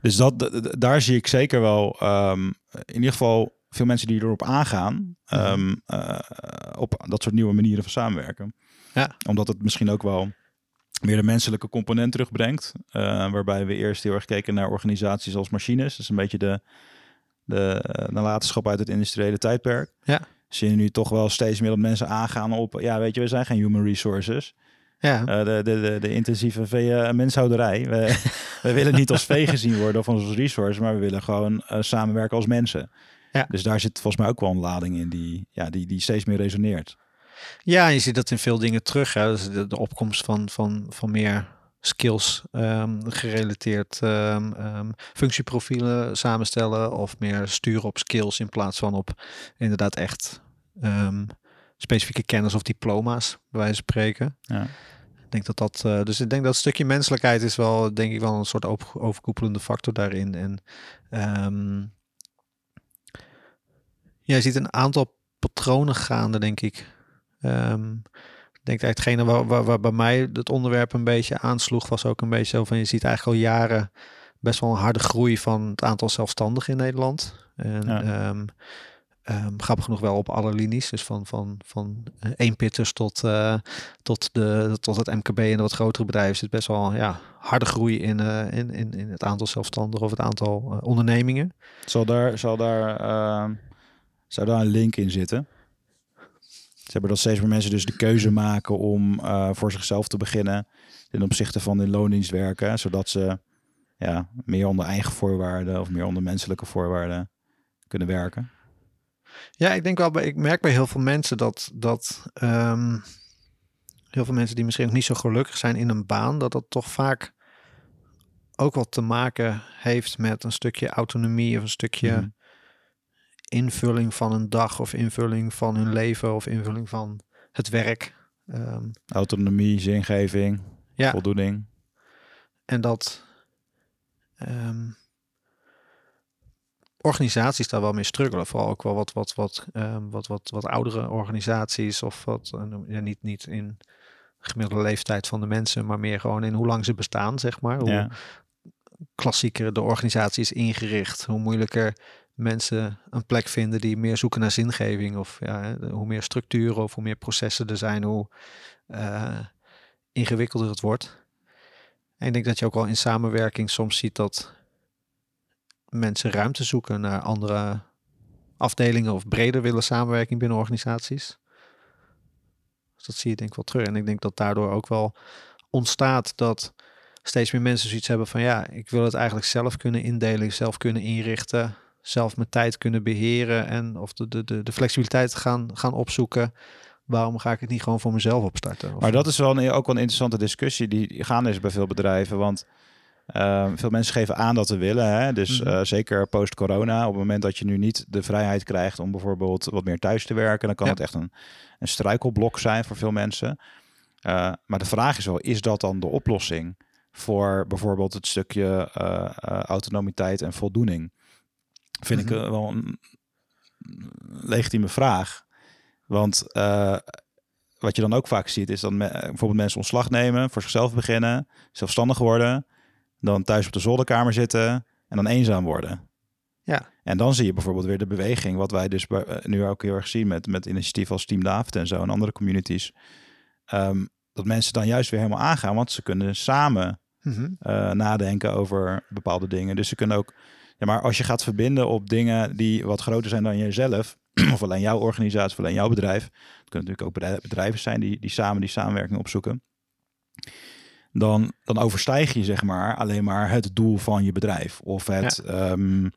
Dus 0.00 0.16
dat, 0.16 0.60
daar 0.78 1.00
zie 1.00 1.16
ik 1.16 1.26
zeker 1.26 1.60
wel, 1.60 1.96
ehm, 2.00 2.46
in 2.84 2.94
ieder 2.94 3.10
geval 3.10 3.56
veel 3.70 3.86
mensen 3.86 4.06
die 4.06 4.22
erop 4.22 4.42
aangaan, 4.42 5.16
Mhm. 5.26 5.40
ehm, 5.40 5.74
eh, 5.86 6.18
op 6.78 7.04
dat 7.08 7.22
soort 7.22 7.34
nieuwe 7.34 7.52
manieren 7.54 7.82
van 7.82 7.92
samenwerken. 7.92 8.54
Ja. 8.94 9.16
Omdat 9.28 9.48
het 9.48 9.62
misschien 9.62 9.90
ook 9.90 10.02
wel 10.02 10.32
meer 11.02 11.16
de 11.16 11.22
menselijke 11.22 11.68
component 11.68 12.12
terugbrengt. 12.12 12.72
eh, 12.90 13.30
waarbij 13.32 13.66
we 13.66 13.74
eerst 13.74 14.02
heel 14.02 14.12
erg 14.14 14.24
keken 14.24 14.54
naar 14.54 14.68
organisaties 14.70 15.36
als 15.36 15.48
machines. 15.50 15.90
Dat 15.90 15.98
is 16.00 16.08
een 16.08 16.16
beetje 16.16 16.38
de, 16.38 16.60
de 17.44 17.80
eh, 17.82 18.08
nalatenschap 18.08 18.68
uit 18.68 18.78
het 18.78 18.88
industriële 18.88 19.38
tijdperk. 19.38 19.92
Ja. 20.02 20.20
Zie 20.48 20.70
je 20.70 20.76
nu 20.76 20.88
toch 20.88 21.08
wel 21.08 21.28
steeds 21.28 21.60
meer 21.60 21.70
dat 21.70 21.78
mensen 21.78 22.08
aangaan 22.08 22.52
op, 22.52 22.80
ja 22.80 22.98
weet 22.98 23.14
je, 23.14 23.20
we 23.20 23.26
zijn 23.26 23.46
geen 23.46 23.58
human 23.58 23.84
resources. 23.84 24.54
Ja. 24.98 25.20
Eh, 25.26 25.44
de, 25.44 25.60
de, 25.64 25.80
de, 25.80 25.98
de 26.00 26.14
intensieve 26.14 26.66
vee- 26.66 27.12
menshouderij. 27.12 27.86
We, 27.88 28.18
we 28.62 28.72
willen 28.72 28.94
niet 28.94 29.10
als 29.10 29.24
vee 29.24 29.46
gezien 29.46 29.78
worden 29.78 30.00
of 30.00 30.08
als 30.08 30.34
resource, 30.34 30.80
maar 30.80 30.94
we 30.94 31.00
willen 31.00 31.22
gewoon 31.22 31.62
eh, 31.66 31.78
samenwerken 31.80 32.36
als 32.36 32.46
mensen. 32.46 32.90
Ja. 33.32 33.46
Dus 33.48 33.62
daar 33.62 33.80
zit 33.80 34.00
volgens 34.00 34.22
mij 34.22 34.30
ook 34.30 34.40
wel 34.40 34.50
een 34.50 34.58
lading 34.58 34.96
in 34.96 35.08
die, 35.08 35.46
ja, 35.50 35.70
die, 35.70 35.86
die 35.86 36.00
steeds 36.00 36.24
meer 36.24 36.36
resoneert. 36.36 36.96
Ja, 37.62 37.88
je 37.88 37.98
ziet 37.98 38.14
dat 38.14 38.30
in 38.30 38.38
veel 38.38 38.58
dingen 38.58 38.82
terug. 38.82 39.14
Hè. 39.14 39.30
Dus 39.30 39.50
de, 39.50 39.66
de 39.66 39.78
opkomst 39.78 40.24
van, 40.24 40.48
van, 40.48 40.86
van 40.88 41.10
meer 41.10 41.48
skills 41.80 42.42
ehm, 42.52 43.00
gerelateerd 43.08 43.98
ehm, 44.02 44.52
ehm, 44.52 44.90
functieprofielen 45.14 46.16
samenstellen 46.16 46.92
of 46.92 47.18
meer 47.18 47.48
sturen 47.48 47.84
op 47.84 47.98
skills 47.98 48.40
in 48.40 48.48
plaats 48.48 48.78
van 48.78 48.94
op 48.94 49.10
inderdaad 49.56 49.96
echt 49.96 50.40
specifieke 51.78 52.22
kennis 52.22 52.54
of 52.54 52.62
diploma's, 52.62 53.30
bij 53.50 53.60
wijze 53.60 53.74
van 53.74 53.82
spreken. 53.82 54.36
Ja. 54.40 54.62
Ik 55.24 55.34
denk 55.34 55.44
dat 55.44 55.56
dat, 55.56 55.82
eh, 55.84 56.02
dus 56.02 56.20
ik 56.20 56.30
denk 56.30 56.44
dat 56.44 56.56
stukje 56.56 56.84
menselijkheid 56.84 57.42
is 57.42 57.56
wel, 57.56 57.94
denk 57.94 58.12
ik 58.12 58.20
wel 58.20 58.34
een 58.34 58.44
soort 58.44 58.64
overkoepelende 58.94 59.60
factor 59.60 59.92
daarin. 59.92 60.34
En 60.34 60.62
ehm, 61.10 61.78
ja, 64.22 64.34
je 64.34 64.40
ziet 64.40 64.54
een 64.54 64.72
aantal 64.72 65.16
patronen 65.38 65.94
gaande, 65.94 66.38
denk 66.38 66.60
ik. 66.60 66.94
Ehm, 67.40 67.92
ik 68.52 68.60
denk 68.62 68.80
dat 68.80 68.90
hetgene 68.90 69.24
waar, 69.24 69.46
waar, 69.46 69.64
waar 69.64 69.80
bij 69.80 69.92
mij 69.92 70.28
het 70.32 70.50
onderwerp 70.50 70.92
een 70.92 71.04
beetje 71.04 71.38
aansloeg, 71.38 71.88
was 71.88 72.04
ook 72.04 72.20
een 72.20 72.28
beetje 72.28 72.56
zo 72.56 72.64
van 72.64 72.76
je 72.78 72.84
ziet 72.84 73.04
eigenlijk 73.04 73.36
al 73.36 73.42
jaren 73.42 73.92
best 74.40 74.60
wel 74.60 74.70
een 74.70 74.76
harde 74.76 74.98
groei 74.98 75.38
van 75.38 75.62
het 75.68 75.82
aantal 75.82 76.08
zelfstandigen 76.08 76.72
in 76.72 76.78
Nederland. 76.78 77.34
En 77.56 77.82
Ja. 77.86 78.02
ehm, 78.02 78.46
ehm, 79.28 79.54
grappig 79.56 79.84
genoeg 79.84 80.00
wel 80.00 80.16
op 80.16 80.28
alle 80.28 80.52
linies. 80.52 80.90
Dus 80.90 81.04
van, 81.04 81.26
van, 81.26 81.58
van 81.64 82.04
eh, 82.20 82.30
eenpitters 82.36 82.92
tot, 82.92 83.24
eh, 83.24 83.54
tot, 84.02 84.28
de, 84.32 84.76
tot 84.80 84.96
het 84.96 85.06
MKB 85.06 85.38
en 85.38 85.56
de 85.56 85.62
wat 85.62 85.72
grotere 85.72 86.04
bedrijven 86.04 86.36
zit 86.36 86.50
best 86.50 86.68
wel 86.68 86.94
ja, 86.94 87.20
harde 87.38 87.64
groei 87.64 87.98
in, 87.98 88.20
eh, 88.20 88.52
in, 88.52 88.70
in, 88.70 88.92
in 88.92 89.10
het 89.10 89.24
aantal 89.24 89.46
zelfstandigen 89.46 90.04
of 90.04 90.10
het 90.10 90.20
aantal 90.20 90.72
eh, 90.72 90.88
ondernemingen. 90.88 91.52
Zal 91.84 92.04
daar, 92.04 92.38
zal 92.38 92.56
daar, 92.56 93.00
ehm, 93.00 93.54
zou 94.26 94.46
daar 94.46 94.60
een 94.60 94.66
link 94.66 94.96
in 94.96 95.10
zitten? 95.10 95.46
Ze 96.72 96.94
hebben 96.94 97.10
dat 97.10 97.18
steeds 97.18 97.40
meer 97.40 97.48
mensen 97.48 97.70
dus 97.70 97.84
de 97.84 97.96
keuze 97.96 98.30
maken 98.30 98.78
om 98.78 99.20
eh, 99.20 99.50
voor 99.52 99.72
zichzelf 99.72 100.08
te 100.08 100.16
beginnen 100.16 100.66
ten 101.10 101.22
opzichte 101.22 101.60
van 101.60 101.82
in 101.82 101.90
loondienst 101.90 102.30
werken, 102.30 102.78
zodat 102.78 103.08
ze 103.08 103.38
ja, 103.96 104.28
meer 104.44 104.66
onder 104.66 104.86
eigen 104.86 105.12
voorwaarden 105.12 105.80
of 105.80 105.90
meer 105.90 106.04
onder 106.04 106.22
menselijke 106.22 106.66
voorwaarden 106.66 107.30
kunnen 107.86 108.08
werken. 108.08 108.50
Ja, 109.50 109.72
ik 109.72 109.84
denk 109.84 109.98
wel, 109.98 110.10
bij, 110.10 110.24
ik 110.24 110.36
merk 110.36 110.60
bij 110.60 110.70
heel 110.70 110.86
veel 110.86 111.00
mensen 111.00 111.36
dat, 111.36 111.70
dat 111.74 112.26
ehm, 112.34 112.98
heel 114.10 114.24
veel 114.24 114.34
mensen 114.34 114.56
die 114.56 114.64
misschien 114.64 114.86
ook 114.86 114.92
niet 114.92 115.04
zo 115.04 115.14
gelukkig 115.14 115.56
zijn 115.56 115.76
in 115.76 115.88
een 115.88 116.06
baan, 116.06 116.38
dat 116.38 116.52
dat 116.52 116.64
toch 116.68 116.86
vaak 116.90 117.32
ook 118.56 118.74
wat 118.74 118.90
te 118.90 119.00
maken 119.00 119.62
heeft 119.66 120.18
met 120.18 120.44
een 120.44 120.52
stukje 120.52 120.88
autonomie 120.88 121.56
of 121.56 121.62
een 121.62 121.68
stukje 121.68 122.10
Mhm. 122.16 122.28
invulling 123.48 124.14
van 124.14 124.32
een 124.32 124.48
dag 124.48 124.80
of 124.80 124.92
invulling 124.94 125.54
van 125.54 125.76
hun 125.76 125.92
leven 125.92 126.34
of 126.34 126.46
invulling 126.46 126.88
van 126.88 127.20
het 127.52 127.68
werk. 127.68 128.16
Ehm, 128.46 128.90
Autonomie, 129.06 129.80
zingeving, 129.80 130.62
Ja. 130.94 131.10
voldoening. 131.10 131.66
en 132.64 132.80
dat 132.80 133.26
ehm, 134.36 134.90
organisaties 137.08 137.68
daar 137.68 137.80
wel 137.80 137.92
mee 137.92 138.04
struggelen. 138.04 138.46
Vooral 138.46 138.68
ook 138.68 138.82
wel 138.82 138.94
wat, 138.94 139.12
wat, 139.12 139.34
wat, 139.34 139.66
ehm, 139.72 140.08
wat, 140.08 140.26
wat, 140.26 140.50
wat 140.50 140.64
oudere 140.66 141.08
organisaties 141.10 142.02
of 142.02 142.24
wat, 142.24 142.50
eh, 142.54 142.64
ja, 142.86 143.00
niet, 143.00 143.22
niet 143.22 143.46
in 143.46 143.78
gemiddelde 144.38 144.82
leeftijd 144.84 145.26
van 145.26 145.40
de 145.40 145.46
mensen, 145.46 145.86
maar 145.86 146.00
meer 146.00 146.20
gewoon 146.20 146.44
in 146.44 146.54
hoe 146.54 146.66
lang 146.66 146.84
ze 146.84 146.94
bestaan, 146.94 147.38
zeg 147.38 147.60
maar. 147.60 147.78
Hoe 147.80 147.90
Ja. 147.90 148.08
klassieker 149.14 149.72
de 149.72 149.80
organisatie 149.80 150.42
is 150.42 150.52
ingericht, 150.52 151.24
hoe 151.24 151.38
moeilijker 151.38 151.96
mensen 152.34 152.98
een 153.10 153.26
plek 153.26 153.48
vinden 153.48 153.80
die 153.80 153.96
meer 153.96 154.16
zoeken 154.16 154.40
naar 154.40 154.50
zingeving 154.50 155.16
of 155.16 155.36
ja, 155.40 155.76
hoe 155.90 156.06
meer 156.06 156.22
structuren 156.22 156.82
of 156.82 156.94
hoe 156.94 157.04
meer 157.04 157.16
processen 157.16 157.66
er 157.66 157.76
zijn, 157.76 158.02
hoe 158.04 158.28
eh, 158.86 159.38
ingewikkelder 160.12 160.68
het 160.68 160.80
wordt. 160.80 161.26
En 162.18 162.26
ik 162.26 162.32
denk 162.32 162.44
dat 162.44 162.58
je 162.58 162.64
ook 162.66 162.74
wel 162.74 162.86
in 162.86 162.96
samenwerking 162.96 163.70
soms 163.70 163.96
ziet 163.96 164.14
dat 164.14 164.54
mensen 165.88 166.30
ruimte 166.30 166.64
zoeken 166.64 167.00
naar 167.00 167.20
andere 167.20 167.80
afdelingen 168.56 169.12
of 169.12 169.28
breder 169.28 169.62
willen 169.62 169.82
samenwerking 169.82 170.38
binnen 170.38 170.58
organisaties. 170.58 171.38
Dus 172.96 173.06
dat 173.06 173.16
zie 173.16 173.30
je 173.30 173.36
denk 173.36 173.50
ik 173.50 173.56
wel 173.56 173.64
terug. 173.64 173.86
En 173.86 173.96
ik 173.96 174.06
denk 174.06 174.20
dat 174.20 174.36
daardoor 174.36 174.70
ook 174.70 174.88
wel 174.88 175.14
ontstaat 175.70 176.32
dat 176.36 176.74
steeds 177.22 177.52
meer 177.52 177.62
mensen 177.62 177.88
zoiets 177.88 178.06
hebben 178.08 178.26
van 178.26 178.40
ja, 178.40 178.68
ik 178.68 178.90
wil 178.90 179.04
het 179.04 179.14
eigenlijk 179.14 179.46
zelf 179.46 179.76
kunnen 179.76 180.02
indelen, 180.02 180.52
zelf 180.52 180.76
kunnen 180.76 181.02
inrichten, 181.02 181.74
zelf 182.02 182.36
mijn 182.36 182.48
tijd 182.48 182.78
kunnen 182.78 183.02
beheren 183.02 183.66
en 183.66 183.96
of 183.96 184.12
de, 184.12 184.28
de, 184.28 184.44
de, 184.44 184.62
de 184.62 184.72
flexibiliteit 184.72 185.34
gaan, 185.34 185.70
gaan 185.74 185.92
opzoeken. 185.92 186.54
Waarom 187.04 187.38
ga 187.38 187.52
ik 187.52 187.60
het 187.60 187.70
niet 187.70 187.82
gewoon 187.82 188.00
voor 188.00 188.12
mezelf 188.12 188.44
opstarten? 188.44 188.94
Of- 188.94 189.00
Maar 189.00 189.12
dat 189.12 189.26
is 189.26 189.38
wel 189.38 189.50
een, 189.58 189.70
ook 189.70 189.86
wel 189.86 189.94
een 189.94 190.00
interessante 190.00 190.38
discussie 190.38 190.88
die 190.88 191.24
gaande 191.24 191.50
is 191.50 191.60
bij 191.60 191.70
veel 191.70 191.86
bedrijven. 191.86 192.38
Want 192.38 192.66
eh, 193.28 193.72
veel 193.74 193.90
mensen 193.90 194.12
geven 194.12 194.36
aan 194.36 194.54
dat 194.54 194.66
ze 194.66 194.76
willen. 194.76 195.20
Hè? 195.20 195.32
Dus 195.32 195.60
Mhm. 195.60 195.68
eh, 195.68 195.84
zeker 195.84 196.26
post-corona, 196.28 197.00
op 197.02 197.10
het 197.12 197.18
moment 197.20 197.42
dat 197.42 197.58
je 197.58 197.64
nu 197.64 197.78
niet 197.78 198.04
de 198.08 198.22
vrijheid 198.22 198.62
krijgt 198.64 198.98
om 198.98 199.10
bijvoorbeeld 199.10 199.64
wat 199.64 199.84
meer 199.84 199.98
thuis 199.98 200.26
te 200.26 200.34
werken, 200.34 200.66
dan 200.66 200.76
kan 200.76 200.86
Ja. 200.86 200.92
het 200.92 201.00
echt 201.02 201.14
een, 201.14 201.32
een 201.78 201.88
struikelblok 201.88 202.58
zijn 202.58 202.84
voor 202.84 202.96
veel 202.96 203.10
mensen. 203.10 203.58
Eh, 204.18 204.52
maar 204.66 204.78
de 204.78 204.84
vraag 204.84 205.18
is 205.18 205.26
wel, 205.26 205.38
is 205.38 205.60
dat 205.60 205.80
dan 205.80 206.00
de 206.00 206.06
oplossing 206.06 206.76
voor 207.12 207.64
bijvoorbeeld 207.68 208.12
het 208.12 208.26
stukje 208.26 208.90
eh, 208.94 209.30
autonomiteit 209.60 210.42
en 210.42 210.52
voldoening? 210.52 211.12
Vind 212.00 212.20
ik 212.20 212.30
Mhm. 212.30 212.50
wel 212.50 212.68
een 212.68 212.98
legitieme 214.40 214.88
vraag. 214.88 215.44
Want 216.06 216.42
wat 217.78 217.96
je 217.96 218.02
dan 218.02 218.12
ook 218.12 218.28
vaak 218.28 218.48
ziet, 218.48 218.70
is 218.70 218.80
dat 218.80 218.92
me- 218.92 219.08
bijvoorbeeld 219.10 219.54
mensen 219.54 219.78
ontslag 219.78 220.10
nemen, 220.10 220.50
voor 220.50 220.62
zichzelf 220.62 220.94
beginnen, 220.94 221.48
zelfstandig 221.72 222.18
worden, 222.18 222.66
dan 223.20 223.42
thuis 223.42 223.66
op 223.66 223.72
de 223.72 223.78
zolderkamer 223.78 224.32
zitten 224.32 224.68
en 225.08 225.16
dan 225.16 225.26
eenzaam 225.26 225.64
worden. 225.64 226.08
Ja. 226.62 226.88
En 227.02 227.16
dan 227.16 227.34
zie 227.34 227.46
je 227.46 227.52
bijvoorbeeld 227.52 227.84
weer 227.86 227.98
de 227.98 228.06
beweging, 228.06 228.56
wat 228.56 228.70
wij 228.70 228.88
dus 228.88 229.06
eh, 229.06 229.20
nu 229.42 229.64
ook 229.64 229.82
heel 229.82 229.94
erg 229.94 230.08
zien 230.08 230.26
met, 230.26 230.46
met 230.46 230.66
initiatieven 230.66 231.12
als 231.14 231.24
Team 231.24 231.42
David 231.42 231.76
en 231.76 231.86
zo 231.86 232.02
en 232.02 232.10
andere 232.10 232.32
communities. 232.32 232.92
Ehm, 233.64 234.06
dat 234.32 234.44
mensen 234.44 234.72
dan 234.72 234.86
juist 234.86 235.10
weer 235.10 235.20
helemaal 235.20 235.42
aangaan, 235.42 235.74
want 235.74 235.90
ze 235.90 236.02
kunnen 236.02 236.36
samen 236.36 237.00
Mhm. 237.22 237.48
eh, 237.58 237.90
nadenken 237.92 238.52
over 238.54 239.06
bepaalde 239.08 239.48
dingen. 239.48 239.76
Dus 239.76 239.88
ze 239.88 239.94
kunnen 239.94 240.16
ook, 240.16 240.34
ja, 240.76 240.86
maar 240.86 241.00
als 241.00 241.18
je 241.18 241.24
gaat 241.24 241.42
verbinden 241.44 241.88
op 241.88 242.08
dingen 242.08 242.56
die 242.56 242.84
wat 242.84 243.00
groter 243.00 243.30
zijn 243.30 243.42
dan 243.42 243.56
jezelf, 243.58 244.16
of 244.54 244.62
alleen 244.62 244.80
jouw 244.80 244.98
organisatie, 244.98 245.58
of 245.58 245.64
alleen 245.64 245.74
jouw 245.74 245.88
bedrijf, 245.88 246.22
het 246.24 246.68
kunnen 246.68 246.88
natuurlijk 246.88 247.02
ook 247.02 247.12
bedrij- 247.12 247.38
bedrijven 247.42 247.80
zijn 247.80 248.00
die, 248.00 248.20
die 248.20 248.30
samen 248.30 248.60
die 248.60 248.70
samenwerking 248.70 249.18
opzoeken, 249.18 249.62
dan, 251.18 251.52
dan 251.64 251.78
overstijg 251.78 252.32
je 252.32 252.44
zeg 252.44 252.62
maar 252.62 252.96
alleen 252.96 253.24
maar 253.24 253.50
het 253.50 253.70
doel 253.72 253.96
van 253.96 254.24
je 254.24 254.32
bedrijf 254.32 254.80
of 254.80 255.06
het, 255.06 255.38
ehm, 255.38 256.08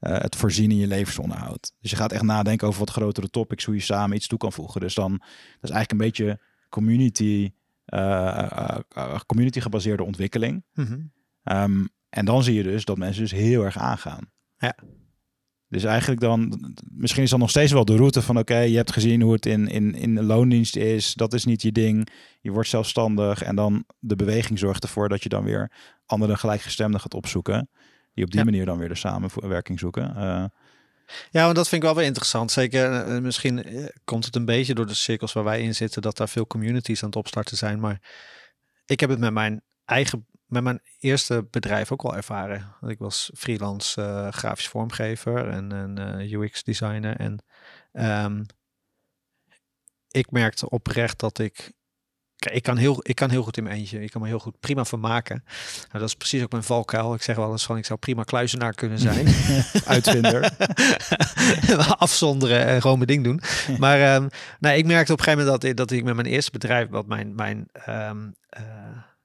eh, 0.00 0.18
het 0.18 0.36
voorzien 0.36 0.70
in 0.70 0.76
je 0.76 0.86
levensonderhoud. 0.86 1.72
Dus 1.80 1.90
je 1.90 1.96
gaat 1.96 2.12
echt 2.12 2.22
nadenken 2.22 2.66
over 2.66 2.80
wat 2.80 2.90
grotere 2.90 3.30
topics, 3.30 3.64
hoe 3.64 3.74
je 3.74 3.80
samen 3.80 4.16
iets 4.16 4.26
toe 4.26 4.38
kan 4.38 4.52
voegen. 4.52 4.80
Dus 4.80 4.94
dan, 4.94 5.10
dat 5.10 5.70
is 5.70 5.70
eigenlijk 5.70 5.90
een 5.90 6.06
beetje 6.06 6.40
community, 6.68 7.52
eh, 7.84 8.78
eh, 8.88 9.20
community 9.26 9.60
gebaseerde 9.60 10.04
ontwikkeling. 10.04 10.64
Mhm. 10.72 11.00
Ehm, 11.42 11.84
en 12.08 12.24
dan 12.24 12.42
zie 12.42 12.54
je 12.54 12.62
dus 12.62 12.84
dat 12.84 12.98
mensen 12.98 13.22
dus 13.22 13.32
heel 13.32 13.64
erg 13.64 13.78
aangaan. 13.78 14.32
Ja. 14.56 14.76
Dus 15.68 15.84
eigenlijk 15.84 16.20
dan, 16.20 16.72
misschien 16.92 17.22
is 17.22 17.30
dan 17.30 17.38
nog 17.38 17.50
steeds 17.50 17.72
wel 17.72 17.84
de 17.84 17.96
route 17.96 18.22
van 18.22 18.38
oké, 18.38 18.58
je 18.58 18.76
hebt 18.76 18.92
gezien 18.92 19.22
hoe 19.22 19.32
het 19.32 19.46
in, 19.46 19.68
in, 19.68 19.94
in 19.94 20.14
de 20.14 20.22
loondienst 20.22 20.76
is. 20.76 21.14
Dat 21.14 21.32
is 21.32 21.44
niet 21.44 21.62
je 21.62 21.72
ding. 21.72 22.08
Je 22.40 22.50
wordt 22.50 22.68
zelfstandig 22.68 23.42
en 23.42 23.56
dan 23.56 23.84
de 23.98 24.16
beweging 24.16 24.58
zorgt 24.58 24.82
ervoor 24.82 25.08
dat 25.08 25.22
je 25.22 25.28
dan 25.28 25.44
weer 25.44 25.72
andere 26.06 26.36
gelijkgestemden 26.36 27.00
gaat 27.00 27.14
opzoeken. 27.14 27.68
Die 28.14 28.24
op 28.24 28.30
die 28.30 28.38
Ja. 28.40 28.44
manier 28.44 28.64
dan 28.64 28.78
weer 28.78 28.88
de 28.88 28.94
samenwerking 28.94 29.78
zoeken. 29.78 30.16
Eh, 30.16 30.44
Ja, 31.30 31.44
maar 31.44 31.54
dat 31.54 31.68
vind 31.68 31.82
ik 31.82 31.88
wel 31.88 31.96
weer 31.96 32.06
interessant. 32.06 32.50
Zeker, 32.52 32.92
eh, 32.92 33.18
misschien 33.18 33.64
eh, 33.64 33.84
komt 34.04 34.24
het 34.24 34.36
een 34.36 34.44
beetje 34.44 34.74
door 34.74 34.86
de 34.86 34.94
cirkels 34.94 35.32
waar 35.32 35.44
wij 35.44 35.60
in 35.60 35.74
zitten, 35.74 36.02
dat 36.02 36.16
daar 36.16 36.28
veel 36.28 36.46
communities 36.46 37.00
aan 37.02 37.08
het 37.08 37.16
opstarten 37.18 37.56
zijn. 37.56 37.80
Maar 37.80 38.00
ik 38.86 39.00
heb 39.00 39.10
het 39.10 39.18
met 39.18 39.32
mijn 39.32 39.62
eigen, 39.84 40.26
met 40.46 40.62
mijn 40.62 40.80
eerste 40.98 41.46
bedrijf 41.50 41.92
ook 41.92 42.02
wel 42.02 42.16
ervaren. 42.16 42.74
Want 42.80 42.92
ik 42.92 42.98
was 42.98 43.30
freelance 43.36 44.02
eh, 44.02 44.28
grafisch 44.32 44.68
vormgever 44.68 45.48
en, 45.48 45.72
en 45.72 46.18
eh, 46.18 46.32
UX 46.32 46.62
designer. 46.62 47.16
En 47.16 47.44
ehm, 47.92 48.42
ik 50.08 50.30
merkte 50.30 50.68
oprecht 50.68 51.18
dat 51.18 51.38
ik 51.38 51.72
Kijk, 52.36 52.56
ik 52.56 52.62
kan, 52.62 52.76
heel, 52.76 52.98
ik 53.02 53.14
kan 53.14 53.30
heel 53.30 53.42
goed 53.42 53.56
in 53.56 53.62
mijn 53.62 53.76
eentje. 53.76 54.00
Ik 54.02 54.10
kan 54.10 54.20
me 54.20 54.26
heel 54.26 54.38
goed 54.38 54.60
prima 54.60 54.84
vermaken. 54.84 55.42
Nou, 55.78 55.98
dat 55.98 56.08
is 56.08 56.14
precies 56.14 56.42
ook 56.42 56.50
mijn 56.50 56.62
valkuil. 56.62 57.14
Ik 57.14 57.22
zeg 57.22 57.36
wel 57.36 57.50
eens 57.50 57.64
van, 57.66 57.76
ik 57.76 57.84
zou 57.84 57.98
prima 57.98 58.22
kluizenaar 58.22 58.74
kunnen 58.74 58.98
zijn. 58.98 59.26
uitvinder. 59.94 60.56
afzonderen 61.98 62.66
en 62.66 62.80
gewoon 62.80 62.96
mijn 62.96 63.08
ding 63.08 63.24
doen. 63.24 63.40
Maar 63.78 64.00
ehm, 64.00 64.28
nou, 64.58 64.76
ik 64.76 64.86
merkte 64.86 65.12
op 65.12 65.18
een 65.18 65.24
gegeven 65.24 65.44
moment 65.46 65.62
dat, 65.62 65.70
ik- 65.70 65.76
dat 65.76 65.90
ik 65.90 66.04
met 66.04 66.14
mijn 66.14 66.26
eerste 66.26 66.50
bedrijf, 66.50 66.88
wat 66.88 67.06
mijn, 67.06 67.34
mijn, 67.34 67.68
ehm, 67.72 68.30
eh, 68.48 68.62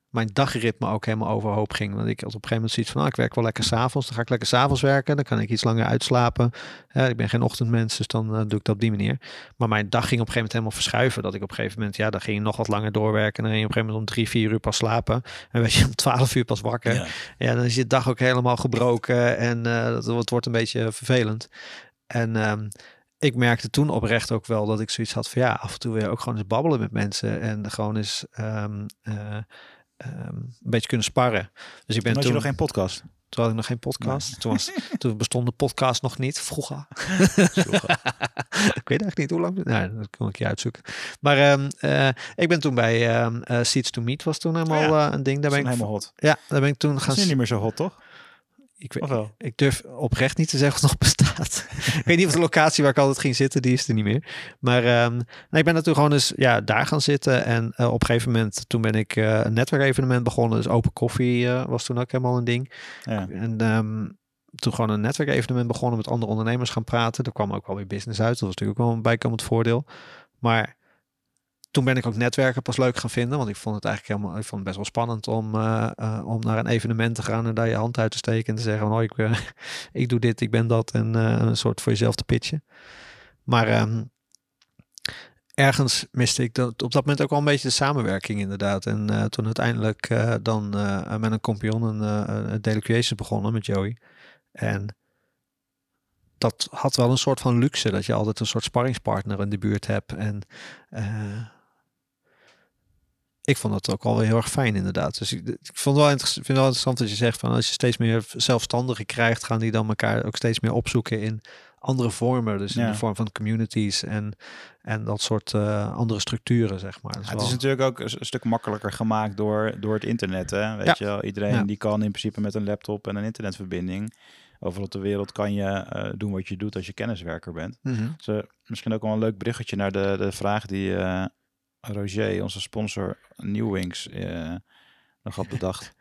mijn 0.10 0.30
dagritme 0.34 0.88
ook 0.88 1.06
helemaal 1.06 1.30
overhoop 1.30 1.74
ging. 1.74 1.94
Want 1.94 2.08
ik 2.08 2.20
had 2.20 2.36
op 2.36 2.44
een 2.44 2.50
gegeven 2.50 2.56
moment 2.56 2.72
zoiets 2.72 2.92
van, 2.92 3.02
ah, 3.02 3.08
ik 3.08 3.16
werk 3.16 3.36
wel 3.36 3.44
lekker 3.44 3.64
s'avonds. 3.64 4.08
Dan 4.08 4.16
ga 4.16 4.22
ik 4.22 4.30
lekker 4.30 4.48
s'avonds 4.48 4.82
werken. 4.82 5.16
Dan 5.16 5.26
kan 5.26 5.40
ik 5.40 5.50
iets 5.50 5.64
langer 5.64 5.86
uitslapen. 5.86 6.52
Eh, 6.88 7.10
ik 7.10 7.18
ben 7.18 7.30
geen 7.30 7.42
ochtendmens, 7.42 7.98
dus 7.98 8.08
dan 8.08 8.36
eh, 8.36 8.42
doe 8.48 8.60
ik 8.60 8.64
dat 8.64 8.76
op 8.76 8.80
die 8.80 8.90
manier. 8.90 9.18
Maar 9.58 9.68
mijn 9.68 9.90
dag 9.90 10.08
ging 10.08 10.22
op 10.22 10.28
een 10.28 10.34
gegeven 10.34 10.36
moment 10.36 10.52
helemaal 10.52 10.72
verschuiven. 10.72 11.24
Dat 11.24 11.34
ik 11.34 11.44
op 11.44 11.50
een 11.50 11.56
gegeven 11.56 11.80
moment, 11.80 11.98
ja, 11.98 12.10
dan 12.10 12.22
ging 12.22 12.38
je 12.38 12.44
nog 12.44 12.58
wat 12.58 12.68
langer 12.68 12.92
doorwerken. 12.92 13.44
En 13.44 13.50
dan 13.50 13.52
ging 13.52 13.60
je 13.60 13.66
op 13.66 13.76
een 13.76 13.84
gegeven 13.84 13.94
moment 13.96 14.10
om 14.10 14.16
drie, 14.16 14.30
vier 14.30 14.52
uur 14.52 14.60
pas 14.60 14.78
slapen. 14.78 15.22
En 15.52 15.62
werd 15.62 15.74
je 15.74 15.86
om 15.86 15.96
twaalf 15.96 16.36
uur 16.36 16.46
pas 16.46 16.62
wakker. 16.62 16.94
Ja. 16.94 17.06
Ja, 17.38 17.56
dan 17.56 17.64
is 17.64 17.76
je 17.76 17.88
dag 17.88 18.10
ook 18.10 18.20
helemaal 18.20 18.58
gebroken 18.58 19.38
en 19.38 19.66
eh, 19.66 19.84
dat, 19.86 20.06
het 20.06 20.30
wordt 20.30 20.46
een 20.46 20.52
beetje 20.52 20.92
vervelend. 20.92 21.50
En 22.08 22.36
ehm, 22.36 22.68
ik 23.20 23.36
merkte 23.36 23.70
toen 23.70 23.90
oprecht 23.90 24.32
ook 24.32 24.46
wel 24.46 24.66
dat 24.66 24.80
ik 24.80 24.90
zoiets 24.90 25.14
had 25.14 25.30
van 25.30 25.42
ja, 25.42 25.52
af 25.62 25.74
en 25.74 25.80
toe 25.80 25.94
weer 25.94 26.10
ook 26.10 26.20
gewoon 26.20 26.38
eens 26.38 26.48
babbelen 26.48 26.80
met 26.80 26.92
mensen 26.92 27.42
en 27.42 27.72
gewoon 27.72 27.96
eens 27.96 28.26
ehm, 28.32 28.86
eh, 29.02 29.38
ehm, 30.00 30.36
een 30.36 30.56
beetje 30.60 30.88
kunnen 30.88 31.06
sparren. 31.06 31.52
Dus 31.86 31.96
ik 31.96 32.04
ben 32.04 32.04
Toen 32.04 32.06
had 32.14 32.22
toen, 32.22 32.28
je 32.32 32.34
nog 32.34 32.44
geen 32.44 32.56
podcast. 32.56 33.04
toen 33.30 33.42
had 33.44 33.50
ik 33.52 33.56
nog 33.58 33.66
geen 33.66 33.80
podcast. 33.80 34.42
Toen, 34.42 34.52
was, 34.52 34.72
toen 34.98 35.18
bestond 35.18 35.46
de 35.46 35.52
podcast 35.52 36.02
nog 36.02 36.18
niet, 36.18 36.40
vroeger. 36.40 36.86
ik 38.80 38.88
weet 38.90 39.02
eigenlijk 39.02 39.18
niet 39.18 39.30
hoe 39.30 39.40
lang. 39.40 39.64
Nou, 39.64 39.96
dat 39.98 40.08
kan 40.10 40.28
ik 40.28 40.38
je 40.38 40.48
uitzoeken. 40.48 40.82
Maar 41.20 41.38
ehm, 41.38 41.70
eh, 41.80 42.08
ik 42.36 42.48
ben 42.48 42.60
toen 42.60 42.76
bij 42.76 43.10
eh, 43.10 43.60
Seeds 43.62 43.90
to 43.92 44.02
Meet 44.02 44.24
was 44.24 44.38
toen 44.38 44.56
helemaal 44.56 44.84
Oh 44.84 44.90
ja. 44.90 45.08
eh, 45.08 45.14
een 45.14 45.24
ding. 45.24 45.42
Daar 45.42 45.52
Dat 45.52 45.60
ben 45.60 45.60
ik, 45.60 45.66
helemaal 45.76 45.94
hot. 45.94 46.14
ja, 46.16 46.38
daar 46.48 46.60
ben 46.60 46.70
ik 46.70 46.78
toen 46.78 46.94
Dat 46.94 47.02
gaan 47.04 47.16
is 47.16 47.26
niet 47.26 47.38
meer 47.38 47.46
zo 47.48 47.60
hot, 47.60 47.76
toch? 47.76 47.98
Ik, 48.80 48.94
weet, 48.94 49.12
ik 49.38 49.58
durf 49.58 49.84
oprecht 49.84 50.38
niet 50.38 50.50
te 50.50 50.58
zeggen 50.58 50.84
of 50.84 50.90
het 50.90 50.92
nog 50.92 50.98
bestaat. 50.98 51.66
ik 52.00 52.06
weet 52.06 52.18
niet 52.18 52.26
of 52.26 52.32
de 52.32 52.40
locatie 52.40 52.84
waar 52.84 52.92
ik 52.92 52.98
altijd 52.98 53.20
ging 53.20 53.36
zitten, 53.36 53.62
die 53.62 53.74
is 53.74 53.88
er 53.88 53.94
niet 53.94 54.04
meer. 54.04 54.56
Maar 54.60 54.84
ehm, 54.84 55.14
nee, 55.14 55.60
ik 55.60 55.64
ben 55.64 55.74
natuurlijk 55.74 55.96
gewoon 55.96 56.12
eens 56.12 56.34
ja, 56.36 56.62
daar 56.62 56.86
gaan 56.86 57.02
zitten. 57.02 57.46
En 57.46 57.74
eh, 57.76 57.88
op 57.94 58.02
een 58.02 58.08
gegeven 58.08 58.32
moment, 58.32 58.70
toen 58.70 58.82
ben 58.82 58.94
ik 58.94 59.16
eh, 59.16 59.44
een 59.44 59.54
netwerkevenement 59.54 60.24
begonnen. 60.24 60.58
Dus 60.58 60.68
open 60.68 60.94
koffie 60.94 61.48
eh, 61.48 61.66
was 61.66 61.84
toen 61.84 62.00
ook 62.00 62.12
helemaal 62.12 62.38
een 62.38 62.44
ding. 62.44 62.74
Ja. 63.04 63.30
En 63.30 63.58
ehm, 63.58 64.08
toen 64.56 64.74
gewoon 64.74 64.90
een 64.90 65.02
netwerkevenement 65.02 65.68
begonnen 65.68 65.98
met 65.98 66.08
andere 66.08 66.32
ondernemers 66.32 66.70
gaan 66.70 66.84
praten. 66.84 67.24
Er 67.24 67.32
kwam 67.32 67.54
ook 67.54 67.68
wel 67.68 67.76
weer 67.76 67.88
business 67.88 68.22
uit. 68.22 68.32
Dat 68.32 68.40
was 68.40 68.50
natuurlijk 68.50 68.80
ook 68.80 68.86
wel 68.86 68.96
een 68.96 69.02
bijkomend 69.02 69.44
voordeel. 69.44 69.86
Maar 70.40 70.76
toen 71.72 71.84
ben 71.84 71.98
ik 71.98 72.06
ook 72.06 72.16
netwerken 72.16 72.62
pas 72.62 72.78
leuk 72.78 72.98
gaan 72.98 73.10
vinden. 73.10 73.38
Want 73.38 73.50
ik 73.50 73.56
vond 73.56 73.76
het 73.76 73.86
eigenlijk 73.86 74.16
helemaal, 74.16 74.40
ik 74.40 74.46
vond 74.46 74.56
het 74.56 74.64
best 74.64 74.76
wel 74.76 74.86
spannend 74.86 75.28
om, 75.28 75.56
eh, 75.56 75.92
eh, 75.96 76.28
om 76.28 76.40
naar 76.40 76.58
een 76.58 76.68
evenement 76.68 77.16
te 77.16 77.24
gaan 77.24 77.46
en 77.46 77.54
daar 77.54 77.68
je 77.68 77.76
hand 77.76 77.98
uit 77.98 78.12
te 78.12 78.18
steken 78.18 78.48
en 78.48 78.56
te 78.56 78.62
zeggen 78.62 78.88
van, 78.88 78.98
oh, 78.98 79.04
ik, 79.04 79.18
eh, 79.18 79.40
ik 80.02 80.10
doe 80.10 80.20
dit, 80.20 80.42
ik 80.42 80.52
ben 80.52 80.68
dat 80.68 80.92
en 80.92 81.14
een 81.14 81.58
soort 81.58 81.82
voor 81.82 81.92
jezelf 81.92 82.16
te 82.16 82.24
pitchen. 82.24 82.64
Maar 83.44 83.68
ehm, 83.68 84.04
ergens 85.54 86.06
miste 86.12 86.44
ik 86.44 86.54
dat, 86.54 86.82
op 86.84 86.92
dat 86.92 87.02
moment 87.02 87.22
ook 87.22 87.30
wel 87.30 87.40
een 87.40 87.46
beetje 87.46 87.68
de 87.68 87.74
samenwerking 87.74 88.40
inderdaad. 88.40 88.86
En 88.86 89.30
toen 89.30 89.46
uiteindelijk 89.46 90.08
dan 90.42 90.70
met 91.20 91.32
een 91.32 91.42
kompion 91.42 91.84
een, 91.84 92.02
een 92.64 93.16
begonnen 93.16 93.54
met 93.54 93.66
Joey. 93.66 93.98
En 94.52 94.96
dat 96.38 96.68
had 96.72 96.96
wel 96.96 97.12
een 97.12 97.18
soort 97.18 97.40
van 97.40 97.58
luxe, 97.58 97.92
dat 97.92 98.06
je 98.06 98.14
altijd 98.14 98.40
een 98.40 98.46
soort 98.46 98.64
sparringspartner 98.64 99.42
in 99.42 99.50
de 99.50 99.58
buurt 99.58 99.88
hebt. 99.88 100.14
En 100.14 100.42
ik 103.50 103.58
vond 103.58 103.74
dat 103.74 103.92
ook 103.92 104.04
wel 104.04 104.20
heel 104.20 104.36
erg 104.36 104.50
fijn 104.50 104.76
inderdaad. 104.76 105.18
Dus 105.18 105.34
ik, 105.34 105.48
ik 105.48 105.70
vond 105.74 105.96
wel 105.96 106.08
vind 106.08 106.36
het 106.36 106.48
wel 106.48 106.58
interessant 106.58 106.98
dat 106.98 107.10
je 107.10 107.16
zegt 107.16 107.40
van 107.40 107.52
als 107.52 107.68
je 107.68 107.74
steeds 107.74 107.98
meer 107.98 108.24
zelfstandigen 108.36 109.06
krijgt, 109.06 109.44
gaan 109.44 109.60
die 109.60 109.72
dan 109.72 109.88
elkaar 109.88 110.26
ook 110.26 110.36
steeds 110.36 110.60
meer 110.60 110.74
opzoeken 110.74 111.22
in 111.22 111.42
andere 111.80 112.12
vormen. 112.12 112.58
Dus 112.58 112.76
in 112.76 112.86
de 112.86 112.96
vorm 112.96 113.16
van 113.16 113.32
communities 113.32 114.04
en, 114.04 114.34
en 114.82 115.04
dat 115.04 115.22
soort 115.22 115.54
uh, 115.54 115.96
andere 115.96 116.20
structuren, 116.20 116.80
zeg 116.80 117.02
maar. 117.02 117.18
Ja, 117.22 117.30
het 117.32 117.42
is 117.42 117.52
natuurlijk 117.52 117.82
ook 117.82 118.00
een, 118.00 118.10
stuk 118.20 118.44
makkelijker 118.44 118.92
gemaakt 118.92 119.38
door, 119.38 119.74
door 119.80 119.94
het 119.94 120.04
internet. 120.04 120.50
Hè? 120.50 120.76
Weet 120.76 120.86
ja. 120.86 120.96
je 120.98 121.06
wel, 121.06 121.24
iedereen 121.24 121.66
die 121.66 121.78
kan 121.78 122.04
in 122.04 122.12
principe 122.12 122.42
met 122.42 122.54
een 122.54 122.66
laptop 122.66 123.08
en 123.08 123.16
een 123.16 123.24
internetverbinding. 123.24 124.14
Overal 124.60 124.86
op 124.86 124.92
de 124.92 125.00
wereld 125.00 125.32
kan 125.32 125.54
je 125.54 125.86
uh, 125.96 126.10
doen 126.18 126.32
wat 126.32 126.48
je 126.48 126.58
doet 126.58 126.76
als 126.76 126.86
je 126.86 126.94
kenniswerker 126.94 127.54
bent. 127.54 127.78
Mm 127.82 127.94
-hmm. 127.94 128.16
dus, 128.26 128.44
misschien 128.66 128.94
ook 128.94 129.02
wel 129.02 129.12
een 129.12 129.20
leuk 129.20 129.38
bruggetje 129.38 129.76
naar 129.76 129.92
de, 129.92 130.16
de 130.18 130.32
vraag 130.32 130.66
die 130.66 130.96
Roger, 131.82 132.44
onze 132.44 132.62
sponsor 132.62 133.18
Newwings, 133.36 134.10
nog 135.24 135.36
had 135.36 135.48
bedacht. 135.48 135.94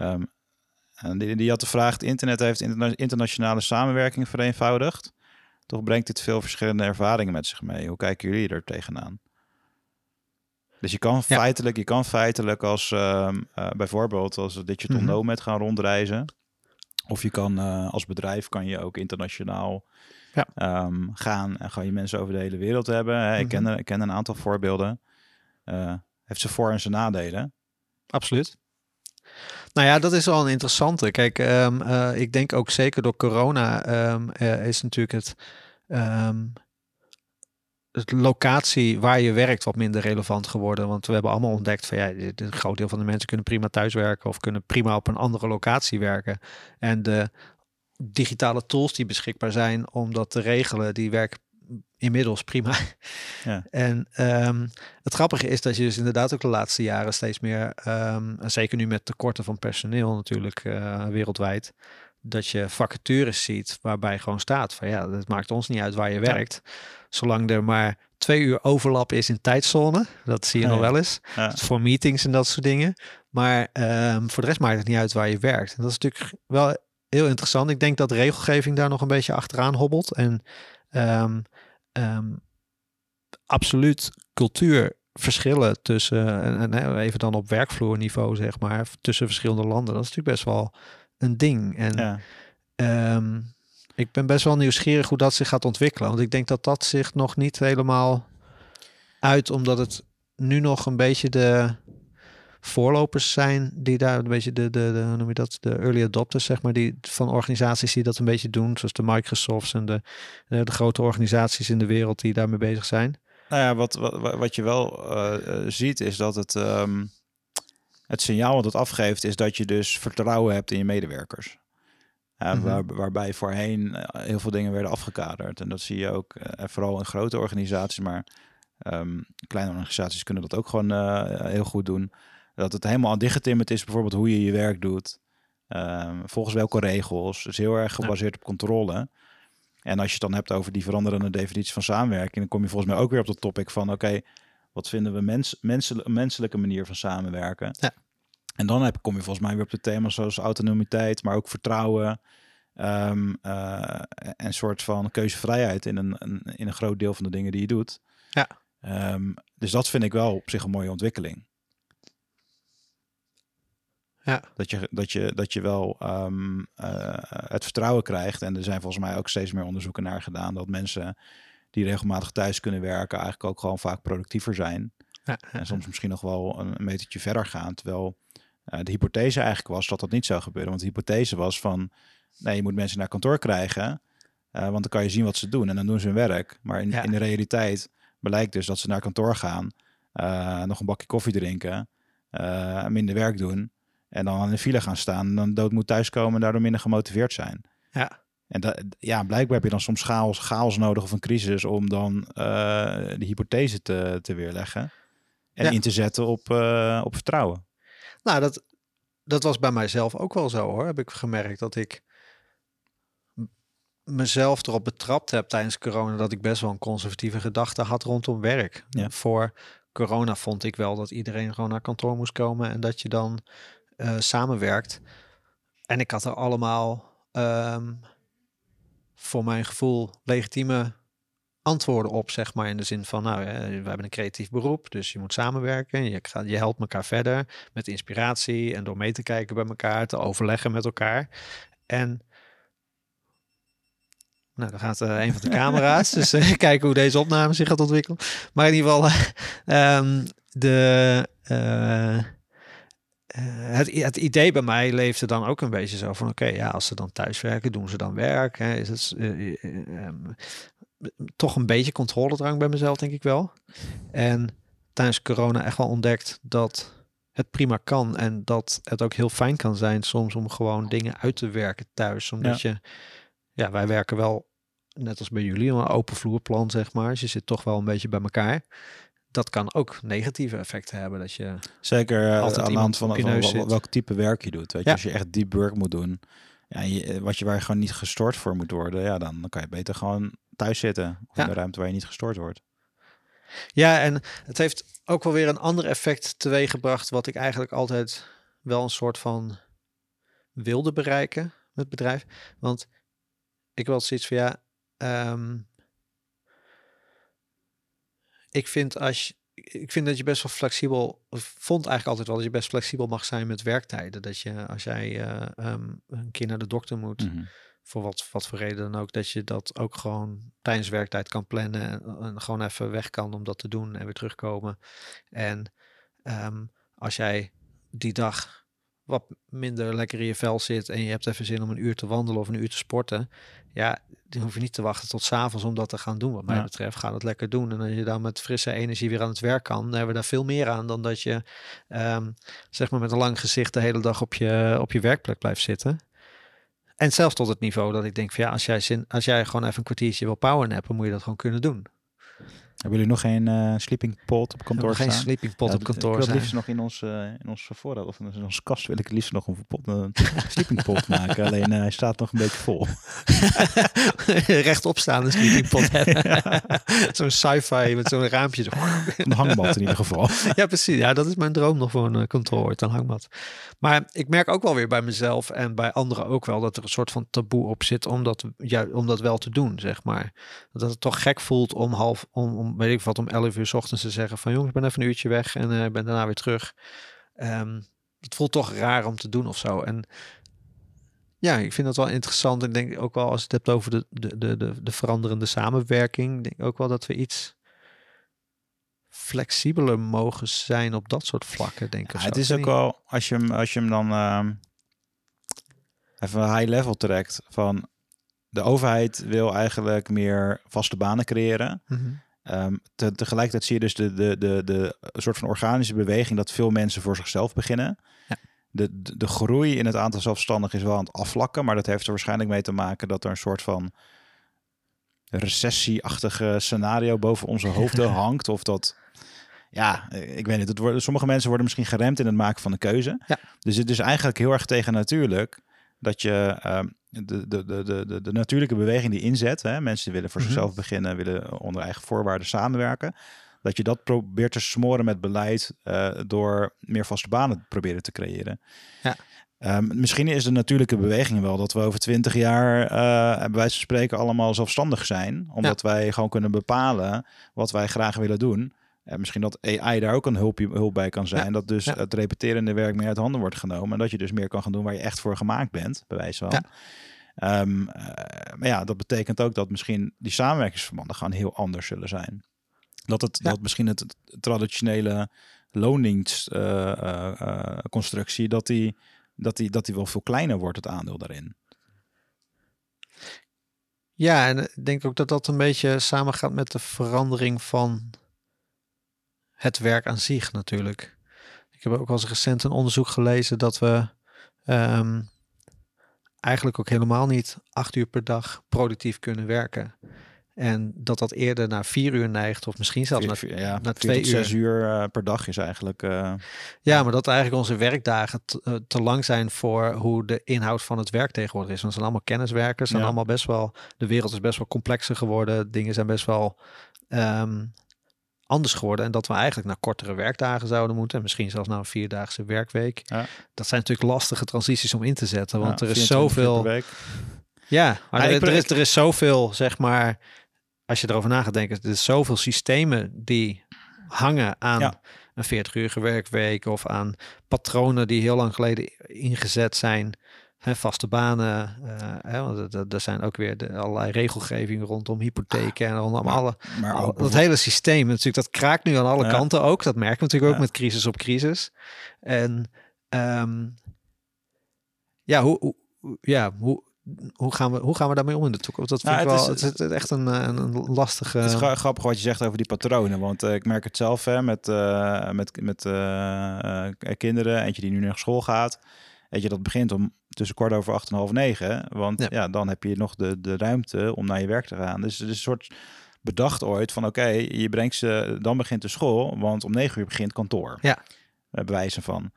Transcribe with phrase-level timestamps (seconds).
[0.00, 0.32] um,
[0.94, 5.12] En die, die had de vraag: het internet heeft interna internationale samenwerking vereenvoudigd.
[5.66, 7.88] Toch brengt dit veel verschillende ervaringen met zich mee.
[7.88, 9.20] Hoe kijken jullie er tegenaan?
[10.80, 15.14] Dus je kan feitelijk, je kan feitelijk als uh, uh, bijvoorbeeld als Digital mm -hmm.
[15.14, 16.34] Nomad gaan rondreizen.
[17.08, 19.84] Of je kan uh, als bedrijf kan je ook internationaal
[20.34, 20.82] ja.
[20.84, 23.20] um, gaan en ga je mensen over de hele wereld hebben.
[23.20, 23.38] Hè?
[23.38, 23.64] Ik, mm -hmm.
[23.64, 25.00] ken, ik ken een aantal voorbeelden.
[25.64, 27.52] Uh, heeft ze voor- en zijn nadelen.
[28.06, 28.56] Absoluut.
[29.72, 31.10] Nou ja, dat is wel een interessante.
[31.10, 35.34] Kijk, um, uh, ik denk ook zeker door corona um, uh, is natuurlijk het,
[35.88, 36.52] um,
[37.90, 40.88] het locatie waar je werkt wat minder relevant geworden.
[40.88, 43.68] Want we hebben allemaal ontdekt van ja, een groot deel van de mensen kunnen prima
[43.68, 46.38] thuiswerken of kunnen prima op een andere locatie werken.
[46.78, 47.30] En de
[48.02, 51.38] digitale tools die beschikbaar zijn om dat te regelen, die werken
[51.96, 52.76] inmiddels prima.
[53.44, 53.64] Ja.
[53.70, 54.70] En um,
[55.02, 58.76] het grappige is dat je dus inderdaad ook de laatste jaren steeds meer, um, zeker
[58.76, 61.72] nu met tekorten van personeel natuurlijk uh, wereldwijd,
[62.20, 66.12] dat je vacatures ziet waarbij gewoon staat van ja, het maakt ons niet uit waar
[66.12, 66.62] je werkt,
[67.08, 70.06] zolang er maar twee uur overlap is in tijdzone.
[70.24, 71.20] Dat zie je ja, nog wel eens.
[71.54, 72.94] Voor meetings en dat soort dingen.
[73.30, 75.74] Maar um, voor de rest maakt het niet uit waar je werkt.
[75.76, 76.76] En dat is natuurlijk wel
[77.14, 77.70] heel interessant.
[77.70, 80.14] Ik denk dat regelgeving daar nog een beetje achteraan hobbelt.
[80.14, 80.42] En
[80.90, 81.42] um,
[81.92, 82.40] um,
[83.46, 89.94] absoluut cultuurverschillen tussen, en, en, even dan op werkvloerniveau zeg maar, tussen verschillende landen.
[89.94, 90.72] Dat is natuurlijk best wel
[91.18, 91.78] een ding.
[91.78, 92.20] En
[92.76, 93.16] ja.
[93.16, 93.54] um,
[93.94, 96.08] ik ben best wel nieuwsgierig hoe dat zich gaat ontwikkelen.
[96.08, 98.26] Want ik denk dat dat zich nog niet helemaal
[99.20, 100.04] uit, omdat het
[100.36, 101.74] nu nog een beetje de
[102.66, 106.02] voorlopers zijn die daar een beetje de, de, de hoe noem je dat, de early
[106.02, 109.84] adopters, zeg maar, die van organisaties die dat een beetje doen, zoals de Microsofts en
[109.84, 110.02] de,
[110.48, 113.20] de, de grote organisaties in de wereld die daarmee bezig zijn.
[113.48, 117.10] Nou ja, wat, wat, wat je wel uh, ziet is dat het, um,
[118.06, 121.58] het signaal wat het afgeeft is dat je dus vertrouwen hebt in je medewerkers.
[122.38, 122.64] Uh, mm -hmm.
[122.64, 125.60] waar, waarbij voorheen heel veel dingen werden afgekaderd.
[125.60, 128.26] En dat zie je ook uh, vooral in grote organisaties, maar
[128.86, 130.92] um, kleine organisaties kunnen dat ook gewoon
[131.46, 132.12] heel goed doen.
[132.54, 135.18] Dat het helemaal dichtgetimmerd is, bijvoorbeeld hoe je je werk doet.
[135.68, 137.42] Um, volgens welke regels.
[137.42, 138.40] Dus heel erg gebaseerd ja.
[138.40, 139.08] op controle.
[139.80, 142.68] En als je het dan hebt over die veranderende definitie van samenwerking, dan kom je
[142.68, 144.24] volgens mij ook weer op dat topic van: oké, okay,
[144.72, 147.76] wat vinden we mens, mensel, menselijke manier van samenwerken?
[147.80, 147.94] Ja.
[148.56, 151.48] En dan heb, kom je volgens mij weer op de thema's zoals autonomiteit, maar ook
[151.48, 152.20] vertrouwen.
[152.74, 154.00] Um, uh,
[154.36, 157.60] en soort van keuzevrijheid in een, een, in een groot deel van de dingen die
[157.60, 158.00] je doet.
[158.30, 158.48] Ja.
[159.12, 161.46] Um, dus dat vind ik wel op zich een mooie ontwikkeling.
[164.24, 164.42] Ja.
[164.54, 166.64] Dat, je, dat, je, dat je wel um, uh,
[167.28, 168.42] het vertrouwen krijgt.
[168.42, 170.54] En er zijn volgens mij ook steeds meer onderzoeken naar gedaan.
[170.54, 171.16] Dat mensen
[171.70, 174.92] die regelmatig thuis kunnen werken, eigenlijk ook gewoon vaak productiever zijn.
[175.24, 175.38] Ja.
[175.52, 177.74] En soms misschien nog wel een, een metertje verder gaan.
[177.74, 178.16] Terwijl
[178.68, 180.70] uh, de hypothese eigenlijk was dat dat niet zou gebeuren.
[180.70, 181.90] Want de hypothese was van,
[182.38, 184.02] nee, je moet mensen naar kantoor krijgen.
[184.52, 186.58] Uh, want dan kan je zien wat ze doen en dan doen ze hun werk.
[186.62, 187.02] Maar in, ja.
[187.02, 189.70] in de realiteit blijkt dus dat ze naar kantoor gaan,
[190.66, 191.88] nog een bakje koffie drinken,
[192.88, 193.70] minder werk doen.
[194.14, 195.26] En dan in de file gaan staan.
[195.26, 197.60] En dan dood moet thuiskomen en daardoor minder gemotiveerd zijn.
[197.90, 198.22] Ja.
[198.46, 201.88] En dat, ja, blijkbaar heb je dan soms chaos, chaos nodig of een crisis om
[201.88, 202.34] dan uh,
[203.18, 204.92] de hypothese te, te weerleggen.
[205.52, 205.70] En ja.
[205.70, 207.66] in te zetten op, uh, op vertrouwen.
[208.22, 208.64] Nou, dat,
[209.24, 210.86] dat was bij mijzelf ook wel zo hoor.
[210.86, 212.02] Heb ik gemerkt dat ik
[214.04, 218.40] mezelf erop betrapt heb tijdens corona dat ik best wel een conservatieve gedachte had rondom
[218.40, 218.84] werk.
[218.90, 219.10] Ja.
[219.10, 219.52] Voor
[219.92, 223.38] corona vond ik wel dat iedereen gewoon naar kantoor moest komen en dat je dan
[223.96, 225.00] uh, samenwerkt.
[225.86, 228.00] En ik had er allemaal um,
[229.14, 230.92] voor mijn gevoel legitieme
[231.62, 232.68] antwoorden op, zeg maar.
[232.68, 233.50] In de zin van, nou, we
[233.88, 236.04] hebben een creatief beroep, dus je moet samenwerken.
[236.04, 240.06] Je, gaat, je helpt elkaar verder met inspiratie en door mee te kijken bij elkaar,
[240.06, 241.28] te overleggen met elkaar.
[241.86, 242.20] En
[244.54, 246.10] Nou, dan gaat uh, een van de camera's.
[246.10, 248.18] dus uh, kijken hoe deze opname zich gaat ontwikkelen.
[248.52, 249.10] Maar in ieder geval,
[249.98, 251.28] um, de,
[253.40, 256.86] het, het, idee bij mij leefde dan ook een beetje zo van: oké, ja, als
[256.86, 258.58] ze dan thuiswerken, doen ze dan werk.
[258.58, 258.74] Hè?
[258.74, 260.34] Is het um,
[261.36, 263.52] toch een beetje controledrang bij mezelf, denk ik wel.
[264.10, 264.48] En
[264.92, 266.92] tijdens corona echt wel ontdekt dat
[267.32, 271.18] het prima kan en dat het ook heel fijn kan zijn soms om gewoon dingen
[271.18, 272.32] uit te werken thuis.
[272.32, 272.80] Omdat je,
[273.52, 274.46] ja, wij werken wel
[274.92, 277.10] net als bij jullie, een open vloerplan zeg maar.
[277.10, 278.64] Dus je zit toch wel een beetje bij elkaar.
[279.34, 281.18] Dat kan ook negatieve effecten hebben.
[281.18, 284.50] Dat je Zeker uh, altijd aan de hand van, van, van welk type werk je
[284.50, 284.72] doet.
[284.72, 286.20] Weet je, als je echt deep work moet doen,
[286.68, 289.50] ja, je, wat je waar je gewoon niet gestoord voor moet worden, ja, dan, dan
[289.50, 292.60] kan je beter gewoon thuis zitten of in de ruimte waar je niet gestoord wordt.
[293.66, 298.26] Ja, en het heeft ook wel weer een ander effect teweeggebracht, wat ik eigenlijk altijd
[298.60, 299.58] wel een soort van
[300.52, 302.24] wilde bereiken met bedrijf.
[302.58, 302.86] Want
[303.74, 304.62] ik wil zoiets van ja,
[305.32, 305.66] um,
[308.56, 311.24] ik vind als je, ik vind dat je best wel flexibel,
[311.58, 314.22] vond eigenlijk altijd wel dat je best flexibel mag zijn met werktijden.
[314.22, 317.48] Dat je als jij uh, um, een keer naar de dokter moet, mm -hmm
[317.84, 321.46] voor wat, wat voor reden dan ook, dat je dat ook gewoon tijdens werktijd kan
[321.46, 324.78] plannen en, gewoon even weg kan om dat te doen en weer terugkomen.
[325.28, 325.72] En
[326.22, 327.52] um, als jij
[327.90, 328.63] die dag
[329.04, 331.94] wat minder lekker in je vel zit en je hebt even zin om een uur
[331.94, 333.30] te wandelen of een uur te sporten,
[333.72, 336.32] ja, dan hoef je niet te wachten tot s'avonds om dat te gaan doen.
[336.32, 337.72] Wat mij betreft, ga dat lekker doen.
[337.72, 340.14] En als je dan met frisse energie weer aan het werk kan, dan hebben we
[340.14, 341.42] daar veel meer aan dan dat je,
[341.88, 342.34] um,
[342.70, 345.60] zeg maar, met een lang gezicht de hele dag op je, op je werkplek blijft
[345.60, 345.98] zitten.
[346.96, 349.44] En zelfs tot het niveau dat ik denk van ja, als jij, zin, als jij
[349.44, 351.86] gewoon even een kwartiertje wil powernappen, moet je dat gewoon kunnen doen.
[352.84, 356.12] Hebben jullie nog geen uh, sleeping pot op kantoor Geen sleeping pot op kantoor.
[356.12, 358.86] Ik wil het liefst nog in ons, uh, in ons voorraad of in onze kast
[358.86, 360.12] wil ik het liefst nog een, pot, een
[360.48, 361.46] sleeping pot maken.
[361.46, 362.86] Alleen uh, hij staat nog een beetje vol.
[364.70, 365.88] Rechtopstaande sleeping pot
[367.16, 368.62] zo'n sci-fi met zo'n raampje.
[368.62, 368.70] Zo.
[369.16, 370.28] een hangmat in ieder geval.
[370.54, 370.96] ja, precies.
[370.96, 373.28] Ja, dat is mijn droom nog voor een kantoor, een hangmat.
[373.78, 376.82] Maar ik merk ook wel weer bij mezelf en bij anderen ook wel dat er
[376.82, 380.04] een soort van taboe op zit om dat, ja, om dat wel te doen, zeg
[380.04, 380.32] maar.
[380.72, 383.66] Dat het toch gek voelt om half, om, om weet ik wat, om 11 uur
[383.66, 386.04] s ochtends te zeggen van jongens, ik ben even een uurtje weg en uh, ben
[386.04, 386.74] daarna weer terug.
[387.36, 387.86] Um,
[388.20, 389.80] het voelt toch raar om te doen of zo.
[389.80, 390.06] En
[391.38, 392.62] ja, ik vind dat wel interessant.
[392.62, 395.46] En denk ook wel als je het hebt over de, de, de, de, de veranderende
[395.46, 397.56] samenwerking, denk ook wel dat we iets
[399.08, 402.20] flexibeler mogen zijn op dat soort vlakken, denk ik.
[402.20, 404.46] Ja, het is ook wel, als je hem, als je hem dan uh,
[406.18, 407.88] even high level trekt, van
[408.48, 411.82] de overheid wil eigenlijk meer vaste banen creëren.
[411.86, 412.22] Mm -hmm.
[412.50, 416.52] Um, te, tegelijkertijd zie je dus de, de, de, de soort van organische beweging dat
[416.52, 417.98] veel mensen voor zichzelf beginnen.
[418.28, 418.36] Ja.
[418.70, 421.86] De, de, de, groei in het aantal zelfstandigen is wel aan het afvlakken, maar dat
[421.86, 423.92] heeft er waarschijnlijk mee te maken dat er een soort van
[425.24, 428.48] recessieachtige scenario boven onze hoofden hangt.
[428.48, 428.96] Of dat
[429.70, 430.68] ja, ik weet niet.
[430.68, 433.20] Het worden, sommige mensen worden misschien geremd in het maken van een keuze.
[433.26, 433.38] Ja.
[433.58, 435.60] Dus het is eigenlijk heel erg tegen natuurlijk
[436.04, 439.62] dat je uh, de, de, de, de, de natuurlijke beweging die inzet.
[439.62, 440.50] Hè, mensen die willen voor mhm.
[440.50, 443.14] zichzelf beginnen, willen onder eigen voorwaarden samenwerken.
[443.62, 448.12] Dat je dat probeert te smoren met beleid uh, door meer vaste banen proberen te
[448.12, 448.60] creëren.
[449.02, 449.16] Ja.
[449.58, 453.74] Um, misschien is de natuurlijke beweging wel dat we over twintig jaar, uh, bij wijze
[453.74, 455.50] van spreken, allemaal zelfstandig zijn.
[455.54, 455.88] Omdat ja.
[455.88, 458.72] wij gewoon kunnen bepalen wat wij graag willen doen.
[459.04, 461.52] En misschien dat AI daar ook een hulp, hulp bij kan zijn.
[461.52, 463.92] Dat dus het repeterende werk meer uit handen wordt genomen.
[463.92, 466.16] En dat je dus meer kan gaan doen waar je echt voor gemaakt bent, bij
[466.16, 466.50] wijze van.
[466.50, 466.64] Ja.
[467.60, 467.86] Um, uh,
[468.56, 472.44] maar ja, dat betekent ook dat misschien die samenwerkingsverbanden gewoon heel anders zullen zijn.
[473.04, 475.28] Dat, het, dat misschien het traditionele
[475.70, 478.96] loningsconstructie, uh, uh, dat, die,
[479.34, 481.56] dat, die, dat die wel veel kleiner wordt, het aandeel daarin.
[484.14, 488.10] Ja, en ik denk ook dat dat een beetje samengaat met de verandering van
[489.54, 491.16] het werk aan zich natuurlijk.
[491.70, 494.08] Ik heb ook al eens recent een onderzoek gelezen dat we
[494.64, 495.30] um,
[496.40, 499.94] eigenlijk ook helemaal niet acht uur per dag productief kunnen werken.
[500.54, 504.18] En dat dat eerder naar vier uur neigt, of misschien zelfs naar, ja, naar twee
[504.18, 504.24] uur.
[504.24, 506.02] Zes uur uh, per dag is eigenlijk.
[506.02, 506.34] Uh,
[506.80, 510.98] ja, maar dat eigenlijk onze werkdagen uh, te lang zijn voor hoe de inhoud van
[510.98, 511.80] het werk tegenwoordig is.
[511.80, 513.06] Want zijn allemaal kenniswerkers, zijn ja.
[513.08, 513.74] allemaal best wel.
[513.96, 515.70] De wereld is best wel complexer geworden.
[515.70, 516.58] Dingen zijn best wel
[517.08, 517.72] um,
[518.46, 519.04] anders geworden.
[519.04, 521.16] En dat we eigenlijk naar kortere werkdagen zouden moeten.
[521.16, 523.02] En misschien zelfs naar een vierdaagse werkweek.
[523.04, 523.26] Ja.
[523.54, 525.60] Dat zijn natuurlijk lastige transities om in te zetten.
[525.60, 526.82] Want ja, er is zoveel.
[527.68, 530.18] Ja, maar er, er, is, er is zoveel, zeg maar.
[530.86, 533.64] Als je erover na gaat denken, er is zoveel systemen die
[534.08, 535.00] hangen aan ja.
[535.34, 537.14] een 40-urige werkweek of aan
[537.48, 540.12] patronen die heel lang geleden ingezet zijn
[540.64, 541.76] hè, vaste banen.
[541.84, 546.34] eh, hè, want er- zijn ook weer de, allerlei regelgevingen rondom hypotheken en rondom Maar-
[546.34, 548.06] alle, Maar al- dat hele systeem.
[548.06, 549.82] Natuurlijk, dat kraakt nu aan alle kanten ook.
[549.82, 551.72] Dat merken we natuurlijk ook met crisis op crisis.
[552.20, 552.70] En
[553.08, 553.66] ehm,
[555.22, 555.58] ja, hoe,
[556.00, 556.82] hoe, ja, hoe,
[557.34, 558.90] hoe, gaan we, hoe gaan we daarmee om in de toekomst?
[558.90, 561.38] Dat vind Nou, ik wel, het het is- is, echt een, eh, een, een lastige...
[561.38, 563.20] Het is gra- grappig wat je zegt over die patronen.
[563.20, 564.66] Want eh, ik merk het zelf hè, met,
[565.32, 565.82] met, met
[567.16, 567.62] kinderen.
[567.62, 568.78] Eentje die nu naar school gaat.
[569.34, 571.86] Weet je, dat begint om tussen kwart over acht en half negen.
[571.88, 572.26] Want Ja.
[572.30, 572.48] ja.
[572.48, 575.00] dan heb je nog de, de ruimte om naar je werk te gaan.
[575.00, 575.74] Dus het is een soort
[576.20, 579.38] bedacht ooit van oké, je brengt ze, dan begint de school.
[579.38, 580.78] Want om negen uur begint kantoor.
[580.80, 580.98] Ja.
[581.50, 582.30] Bij bewijzen van.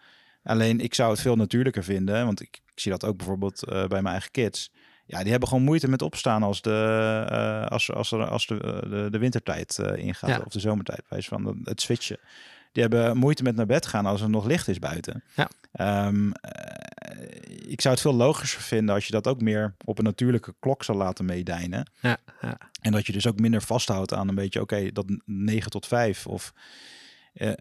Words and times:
Alleen 0.43 0.79
ik 0.79 0.93
zou 0.93 1.11
het 1.11 1.21
veel 1.21 1.35
natuurlijker 1.35 1.83
vinden. 1.83 2.25
Want 2.25 2.41
ik, 2.41 2.59
ik 2.73 2.79
zie 2.79 2.91
dat 2.91 3.05
ook 3.05 3.17
bijvoorbeeld 3.17 3.63
eh, 3.63 3.71
bij 3.71 4.01
mijn 4.01 4.13
eigen 4.13 4.31
kids. 4.31 4.71
Ja, 5.05 5.21
die 5.21 5.31
hebben 5.31 5.49
gewoon 5.49 5.63
moeite 5.63 5.87
met 5.89 6.01
opstaan 6.01 6.43
als 6.43 6.61
de, 6.61 7.25
eh, 7.29 7.65
als, 7.65 7.91
als, 7.93 8.11
er, 8.11 8.27
als 8.29 8.47
de, 8.47 8.61
eh, 8.61 8.89
de, 8.89 9.07
de 9.11 9.17
wintertijd 9.17 9.79
eh, 9.79 10.05
ingaat. 10.05 10.29
Ja. 10.29 10.41
Of 10.45 10.51
de 10.51 10.59
zomertijd. 10.59 11.01
Wijs 11.09 11.27
van 11.27 11.59
het 11.63 11.81
switchen. 11.81 12.19
Die 12.71 12.85
hebben 12.85 13.17
moeite 13.17 13.43
met 13.43 13.55
naar 13.55 13.65
bed 13.65 13.85
gaan 13.85 14.05
als 14.05 14.21
er 14.21 14.29
nog 14.29 14.45
licht 14.45 14.67
is 14.67 14.79
buiten. 14.79 15.23
Ja. 15.35 15.49
Ehm, 15.71 16.31
eh, 16.31 16.76
ik 17.67 17.81
zou 17.81 17.93
het 17.93 18.03
veel 18.03 18.13
logischer 18.13 18.61
vinden 18.61 18.95
als 18.95 19.05
je 19.05 19.11
dat 19.11 19.27
ook 19.27 19.41
meer 19.41 19.75
op 19.85 19.97
een 19.97 20.03
natuurlijke 20.03 20.55
klok 20.59 20.83
zou 20.83 20.97
laten 20.97 21.25
meedijnen. 21.25 21.91
ja, 22.01 22.17
ja, 22.41 22.57
En 22.81 22.91
dat 22.91 23.05
je 23.05 23.11
dus 23.13 23.27
ook 23.27 23.39
minder 23.39 23.61
vasthoudt 23.61 24.13
aan 24.13 24.27
een 24.27 24.35
beetje, 24.35 24.61
oké, 24.61 24.91
dat 24.91 25.05
9 25.25 25.71
tot 25.71 25.87
5. 25.87 26.27
Of 26.27 26.53
eh, 27.33 27.51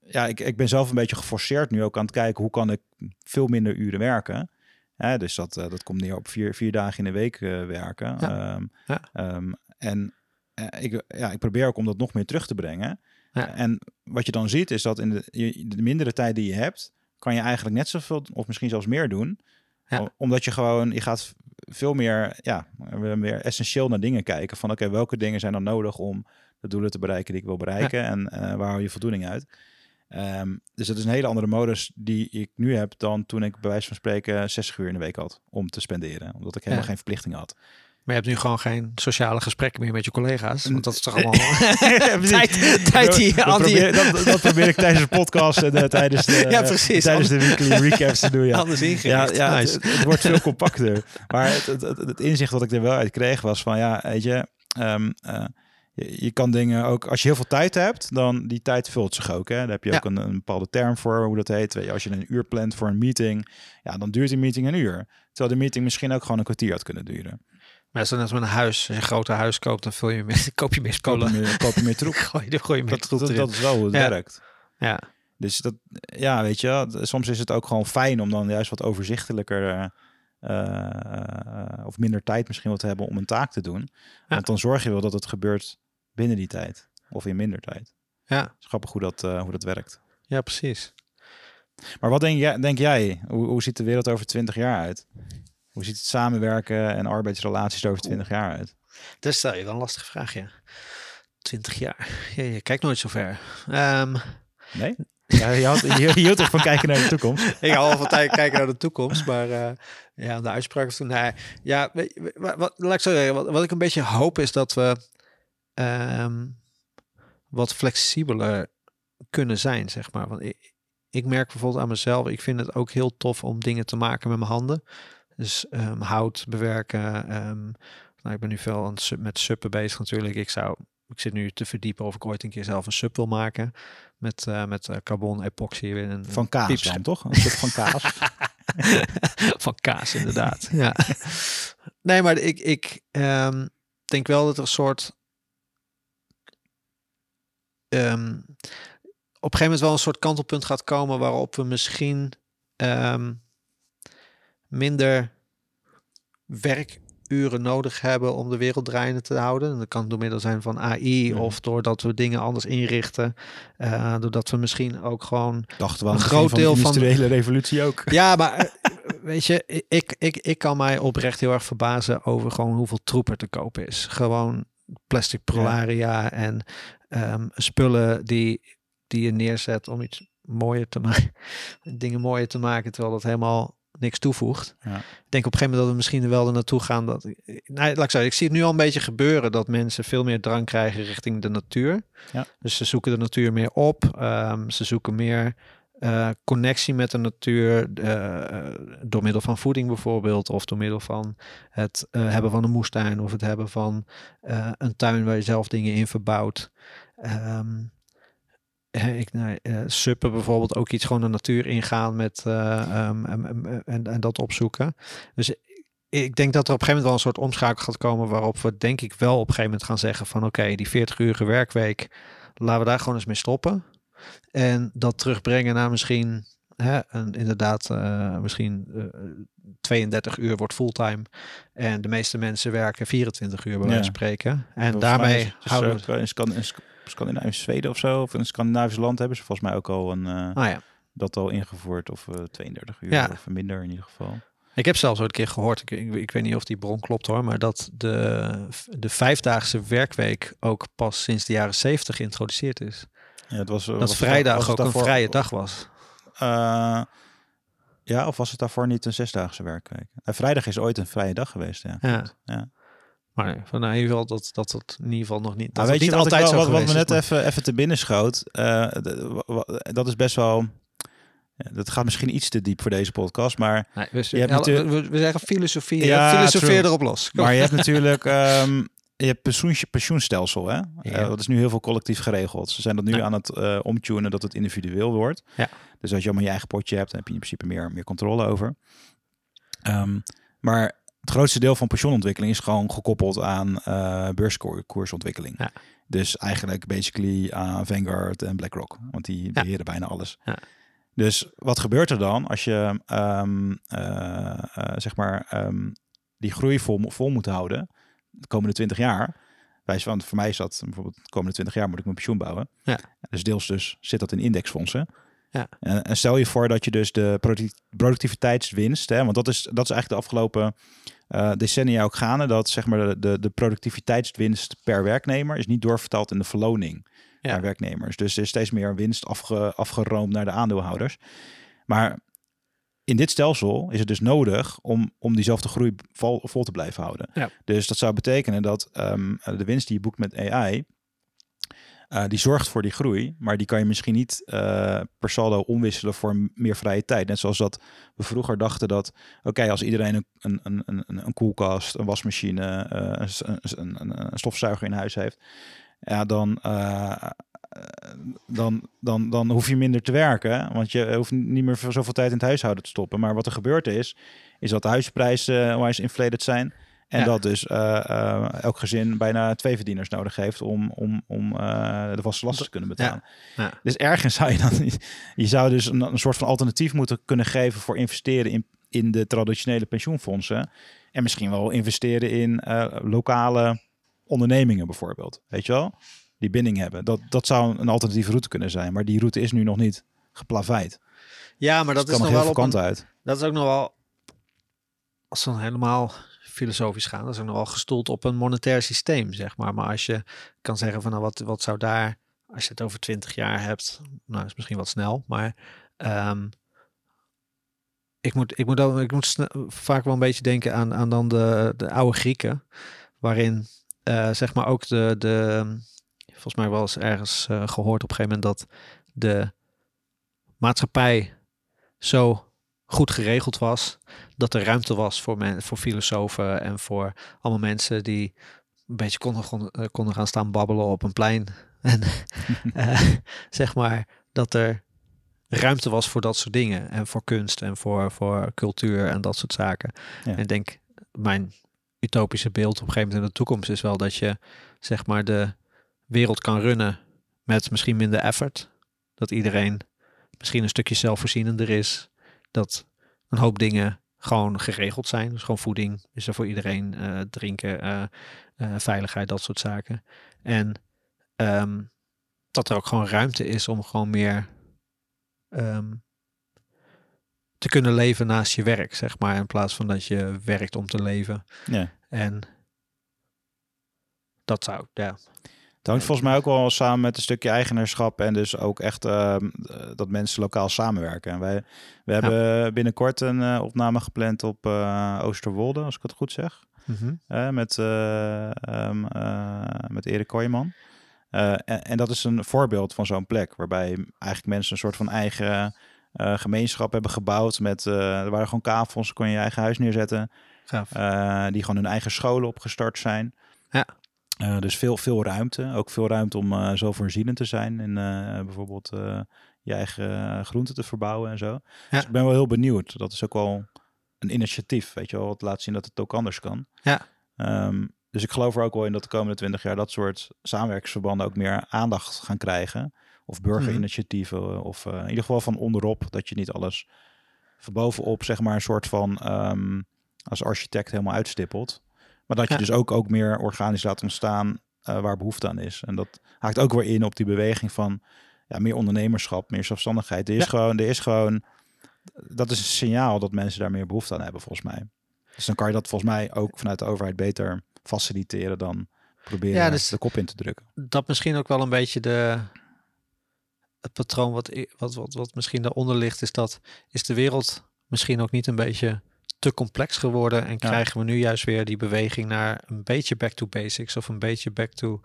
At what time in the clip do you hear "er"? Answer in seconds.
52.72-52.82, 97.84-97.90, 144.56-144.62, 173.28-173.36, 186.46-186.52, 216.68-216.74, 302.10-302.18, 328.36-328.42, 363.46-363.52, 424.54-424.64, 434.54-434.82, 456.26-456.34, 462.68-462.76, 497.84-498.30, 518.56-518.62, 540.28-540.34, 540.78-540.88